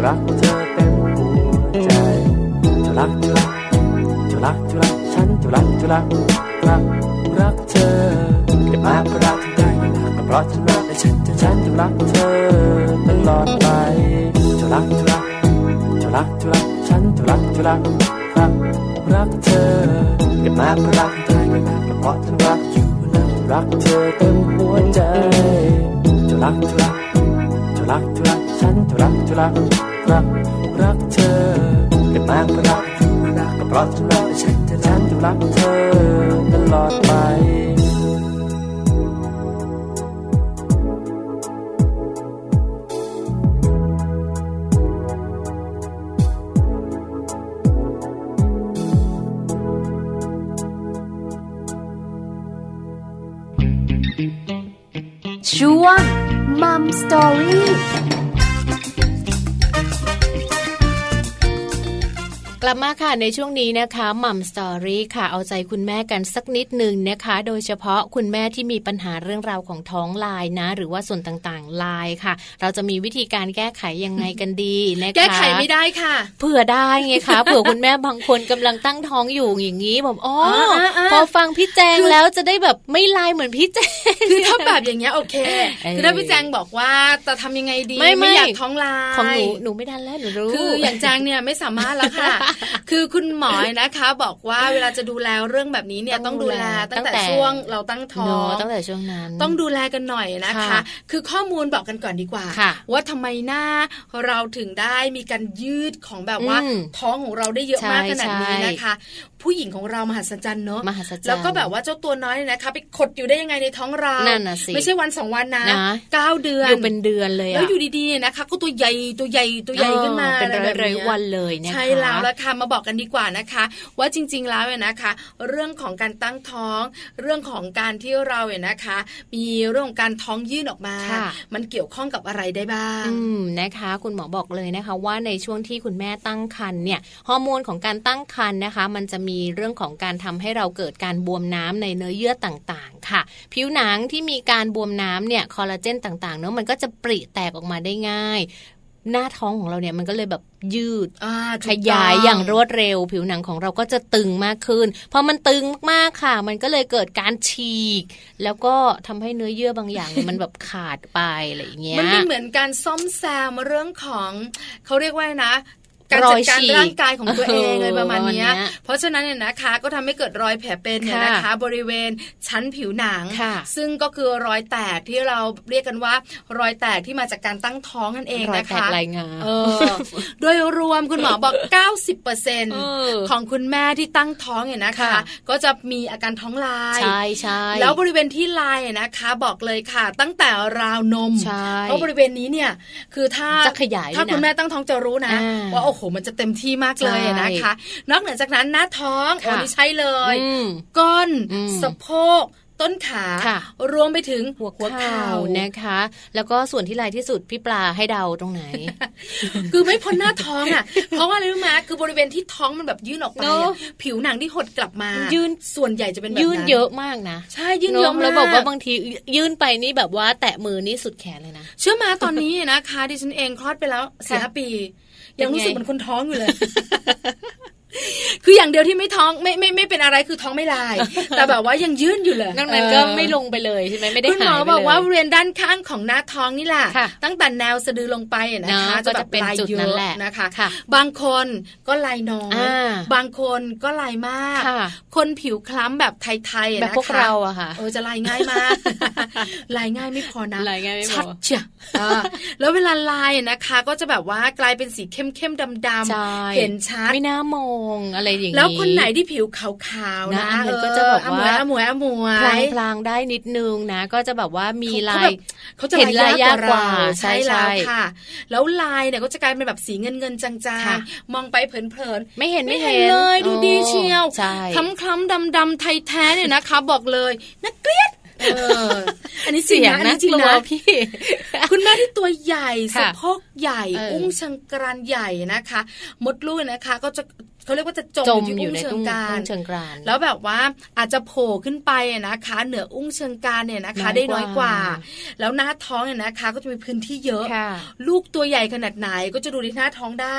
[0.07, 1.91] รักเธอเต็มหัวใจ
[2.85, 3.49] จะรักจะรัก
[4.31, 6.05] จะรักจะรักฉันจะรักจะรัก
[6.69, 6.83] รัก
[7.41, 7.97] รักเธอ
[8.69, 12.35] แต่มากก็รักที่ใครก็รักเพราะฉันรักและฉันจะฉันจะรักเธอ
[13.07, 13.67] ตลอดไป
[14.61, 15.25] จะรักจะรัก
[16.03, 17.81] จะรักจะรักฉันจะรักจะรัก
[18.39, 18.53] รัก
[19.15, 19.71] รักเธอ
[20.41, 25.01] แต่มากก็รักที่ใครก็รักเพราะฉันรักอยู่แล้วรักเธอเต็มหัวใจ
[26.29, 26.95] จะรักจะรัก
[27.77, 29.55] จะรักจะรักฉันจะรักจะรัก
[30.11, 30.27] รัก
[30.83, 31.39] รักเธอ
[32.11, 35.75] แต่มากก็รักอยู่รักก็เพราะฉันรักฉันจะฉันจะรักเธอ
[36.53, 37.11] ตลอดไป
[55.53, 56.03] ช่วง
[56.63, 57.74] มัมสตอรี่
[62.67, 80.37] กลับมาค่ะในช่วงนี้นะคะมัมสตอรี่ค่ะเอาใจคุณแม่กันสักนิดหนึ่งนะคะ โดยเฉพาะคุณแม่ที่มีปัญหาเรื่องราวของท้องลายนะ หรือว่าส่วนต่างๆลายค่ะ เราจะมีวิธีการแก้ไขยังไงกันดีนะคะแก้ไขไม่ได้ค่ะเผื่อได้ไงคะเผื่อคุณแม่บางคนกำลังตั้งท้องอยู่อย่างนี้แบบอ๋อ
[80.71, 86.91] ออ่าๆๆพอฟังพี่แจงคือแล้วจะได้แบบไม่ลายเหมือนพี่แจงคือถ้าแบบอย่างเงี้ยโอเคเออคือถ้าพี่แจงบอกว่า
[87.27, 92.35] จะทำยังไงดีไม่ไม่อยากท้องลายของหนูหนูไม่ดันแล้วหนูรู้คืออย่างแจงเนี่ยไม่สามารถแล้วค่ะ
[92.91, 103.65] คือคุณหมอนะคะ บอกว่าเวลาจะดูแลเรื่องแบบนี้เนี่ยต้ต้อองงดูดูแลแลตั้งตั้แต่งแต่ช่วงเราตั้งท้อเนงอะตั้งแต่ช่วงนั้น ต้องดูแลกันหน่อยนะคะค่ะคือข้อมูลบอกกันก่อนดีกว่าค่ะว่าทำไมหน้า
[104.27, 108.93] เราถึงได้มีการยืดของแบบว่าอืมท้องของเราได้เยอะมากใช่ขนาดนี้ใช่นะคะ
[109.43, 123.65] ผู้หญิงของเรามหัศจรรย์เนอะมหัศจรรย์แล้วก็แบบว่าเจ้าตัวน้อยเนี่ยนะคะ ไปขดอยู่ได้ยังไงในท้องเรานั่นน่ะสิไม่ใช่วันสองวันนะนะเก้าเดือนอยู่เป็นเดือนเลยแล้อะวอยู่ดีๆนะคะ ก็ตัวใหญ่ตัวใหญ่ตัวใหญ่ขึ้นมาเออเป็นอะไรแบบร้อยนี้ๆวันเลยนะคะใช่แล้วละค่ะมาบอกกันดีกว่านะคะ
[123.99, 125.11] ว่าจริง ๆ แล้วเนี่ยนะคะ
[125.49, 126.83] เรื่องของการตั้งท้อง
[127.23, 128.99] เรื่องของการที่เราเนี่ยนะคะ
[129.35, 143.21] มีเรื่องของการท้องยื่นออกมาค่ะมันเกี่ยวข้องกับอะไรได้บ้างอืมนะคะ คุณหมอบอกเลยนะคะ ว่าในช่วงที่คุณแม่ตั้งครรภ์เนี่ยฮอร์โมนของการตั้งครรภ์นะคะ มันจะมีเรื่องของการทำให้เราเกิดการบวมน้ำในเนื้อเยื่อต่างๆ ค่ะ
[143.53, 148.41] ผิวหนังที่มีการบวมน้ำเนี่ยคอลลาเจนต่างๆเนอะมันก็จะปริแตกออกมาได้ง่าย
[149.11, 150.43] หน้าท้องของเราเนี่ยมันก็เลยแบบ
[150.75, 158.05] ยืดอ่าถูขกยายต้อย่างรวดเร็ว ผิวหนังของเราก็จะตึงมากขึ้นพอมันตึงมากๆค่ะ มันก็เลยเกิดการฉีก
[158.43, 158.75] แล้วก็
[159.07, 164.31] ทำให้เนื้อเยื่อบางอย่างมันแบบขาดไปอะไรอย่างเงี้ยมันเป็นเหมือนการซ่อมแซมเรื่องของ
[164.87, 165.55] เขาเรียกว่านะ
[166.15, 172.11] การรจัอยดการฉีกร่างกายของตัวเองอะไรประมาณเนี้ยประมาณเนี้ยเพราะฉะนั้นเนี่ยนะคะก็ทำให้เกิดรอยแผลเป็นเนี่ยค่ะนะคะ บริเวณ
[172.49, 175.39] ชั้นผิวหนังค่ะซึ่งก็คือรอยแตกที่เรา
[175.71, 176.15] เรียกกันว่า
[176.59, 179.49] รอยแตกที่มาจากการตั้งท้องนั่นเองรอยนะแตกคะลายงาเอ
[179.79, 179.81] อ
[180.41, 181.55] โดยรวมคุณหมอบอก
[182.15, 190.49] 90%เออของคุณแม่ที่ตั้งท้องเนี่ยนะคะค่ะก็จะมีอาการท้องลายใช่ใช่แล้วบริเวณที่ลายนะคะ บอกเลยค่ะ ตั้งแต่
[190.81, 192.71] ราวนมใช่เพราะบริเวณนี้เนี่ย
[193.15, 197.73] คือถ้าจะขยายถ้าด้วยนะคุณแม่ตั้งท้องจะรู้นะอ่าว่าโอ้โหมันจะเต็มที่มากเลยอะนะคะ
[198.11, 200.67] นอกเหนือจากนั้นหน้าท้องโอ้ค่ะนี่ใช่เลยอืม
[200.99, 202.09] ก้นอืมสะโพ
[202.43, 202.45] ก
[202.83, 203.59] ต้นขาค่ะ
[203.93, 205.25] รวมไปถึงหัวเข่า
[205.59, 205.99] นะคะ
[206.35, 208.63] แล้วก็ส่วนที่ลายที่สุดพี่ปลาให้เดาตรงไหน
[209.73, 218.93] คือไม่พ้นหน้าท้องอะ เพราะว่าอะไรรู้ไหมคือบริเวณที่ท้องมันแบบยื่นออกไปเนอะอะผิวหนังที่หดกลับมา ยื่ยื่นส่วนใหญ่จะเป็นแบบนั้นยื่นเยอะมากนะใช่ยื่นเยอะนมากแล้วบอกว่าบางที
[219.37, 225.04] ยื่นไปนี่แบบว่าแตะมือนี่สุดแขนเลยนะ เชื่อมาตอนนี้นะคะดิฉันเองคลอดไปแล้วสี่ค่ะห้าปีเป็นไง
[225.41, 226.51] ยังรู้สึกเหมือนคนท้องอยู่เลย
[228.45, 230.97] คืออย่างเดียวที่ไม่ท้องไม่ไม่ไม่เป็นอะไรคือท้องไม่ลาย
[231.37, 241.47] แต่แบบว่ายังยื่นอยู่เลยนอกนั้นก็ไม่ลงไปเลยใช่ไหมไม่ได้คุณหมหาอยไปบอกเลยว่าบริเวณด้านข้างของหน้าท้องนี่แหละค่ะตั้งแต่แนวสะดือลงไปอะนะคะเนอะก็จะเป็นแบบลายจุดเยนั้นอะแหละนะคะค่ะบางคน
[241.89, 244.83] ก็ลายน้อยอ่าบางคนก็ลายมากค่ะ
[245.17, 248.77] คนผิวคล้ำแบบไทยๆอะแบบนะคะพวกเราอะค่ะเออจะลายง่ายมาก
[249.77, 251.63] ลายง่ายไม่พอนะลายง่ายไม่พอชัดเชีย
[252.01, 252.21] อ่า
[252.61, 257.84] แล้วเวลาลายอะนะคะ ก็จะแบบว่ากลายเป็นสีเข้มๆดำใช่ๆเห็นชัดไม่น่ามอง
[258.17, 265.39] อะไรอย่างนี้แล้วคนไหนที่ผิวขาวๆนะนะอันนั้นก็จะแบบว่าอมวยอมวยพอลางมวยพลางได้นิดนึงนะ ก็จะแบบว่ามีเขาลาแบยบ
[265.79, 268.05] เขาจะเห็นลายยากกว่าเรใช่ใช่แล้วใช่ค่ะ
[268.51, 277.33] แล้วลายเนี่ยก็จะกลายเป็นแบบสีเงินเงินๆจางค่ะๆมองไปเพลินๆไม่เห็นไม่ไม่เห็เห็นนเลยดูดีโอ้เชียวใช่คล้ำคล้ำดำดำๆไทยแท้เนี่ยนะคะ บอกเลย
[277.65, 278.97] น่าเกลียดเออ
[279.47, 280.83] อันนี้จริเสีงยงนะอันน่านี้จริงกลัวนะพี่
[281.71, 285.81] คุณแม่ที่ตัวใหญ่ค่ะสะโพกใหญ่เอออุ้อุ้งชังกรานใหญ่นะคะ
[286.25, 287.23] มดลูกนะคะ ก็จะ
[287.65, 290.61] เขาเรียกว่าจะจมอยู่ในอุ้งเชิงการเชิงกรานแล้วแบบว่า
[290.99, 291.93] อาจจะโผล่ขึ้นไป
[292.29, 294.77] นะคะ เหนืออุ้งเชิงการเนี่ยนะคะ ได้น้อยกว่า
[295.41, 297.45] แล้วหน้าท้องเนี่ยนะคะ ก็จะมีพื้นที่เยอะ
[298.09, 300.37] ลูกตัวใหญ่ขนาดไหนก็จะดูที่หน้าท้องได้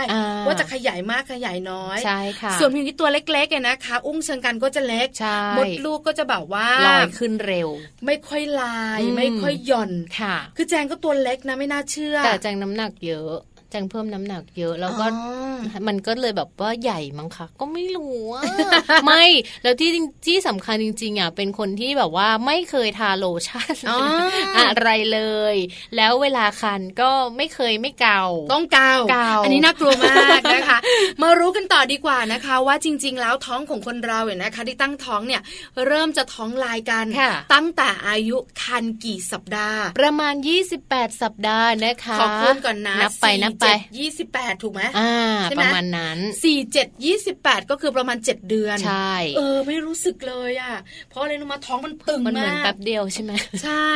[0.47, 5.07] ว่าจะขยายมากขยายน้อยใช่ค่ะส่วนพิมพ์ที่ตัวเล็กๆเนี่ยนะคะ อุ้งเชิงการก็จะเล็ก
[5.57, 7.69] มดลูกก็จะแบบว่าลอยขึ้นเร็ว
[8.05, 13.33] ไม่ค่อยลาย ไม่ค่อยหย่อนค่ะ คือแจงก็ตัวเล็กนะไม่น่าเชื่อ แต่แจงน้ำหนักเยอะ
[13.75, 15.05] จงเพิ่มน้ำหนักเยอะแล้วก็
[15.87, 18.19] มันก็เลยแบบว่าใหญ่มั้งคะก็ไม่รู้
[19.05, 19.23] ไม่
[19.63, 19.89] แล้วที่
[20.25, 23.75] ที่สำคัญจริงๆอะเป็นคนที่แบบว่าไม่เคยทาโลชั่น
[24.59, 25.21] อะไรเล
[25.53, 25.55] ย
[25.95, 30.77] แล้วเวลาคันก็ไม่เคยไม่เกาต้องเกาเกาอันนี้น่ากลัวมากนะคะ
[31.21, 35.41] มารู้กันต่อดีกว่านะคะ ว่าจริง ๆ แล้วท้องของคนเราเนี่ยนะคะ ที่ตั้งท้องเนี่ย
[35.85, 37.05] เริ่มจะท้องลายกัน
[37.53, 40.33] ตั้งแต่อายุคันกี่สัปดาห์ ประมาณ
[40.77, 43.64] 28 สัปดาห์นะคะขอพูดก่อนนะนับไปนับไป
[43.97, 45.13] ยี่สิบแปดถูกไหมอ่า
[45.59, 50.75] ประมาณนั้นสี่เจ็ดยี่สิบแปดก็คือประมาณเจ็ดเดือนใช่เออไม่รู้สึกเลยอะ
[51.09, 53.31] เพราะอะไรรู้มาท้องมันตึงมันเหมือนแป๊บเดียวใช่ไหม
[53.63, 53.91] ใช่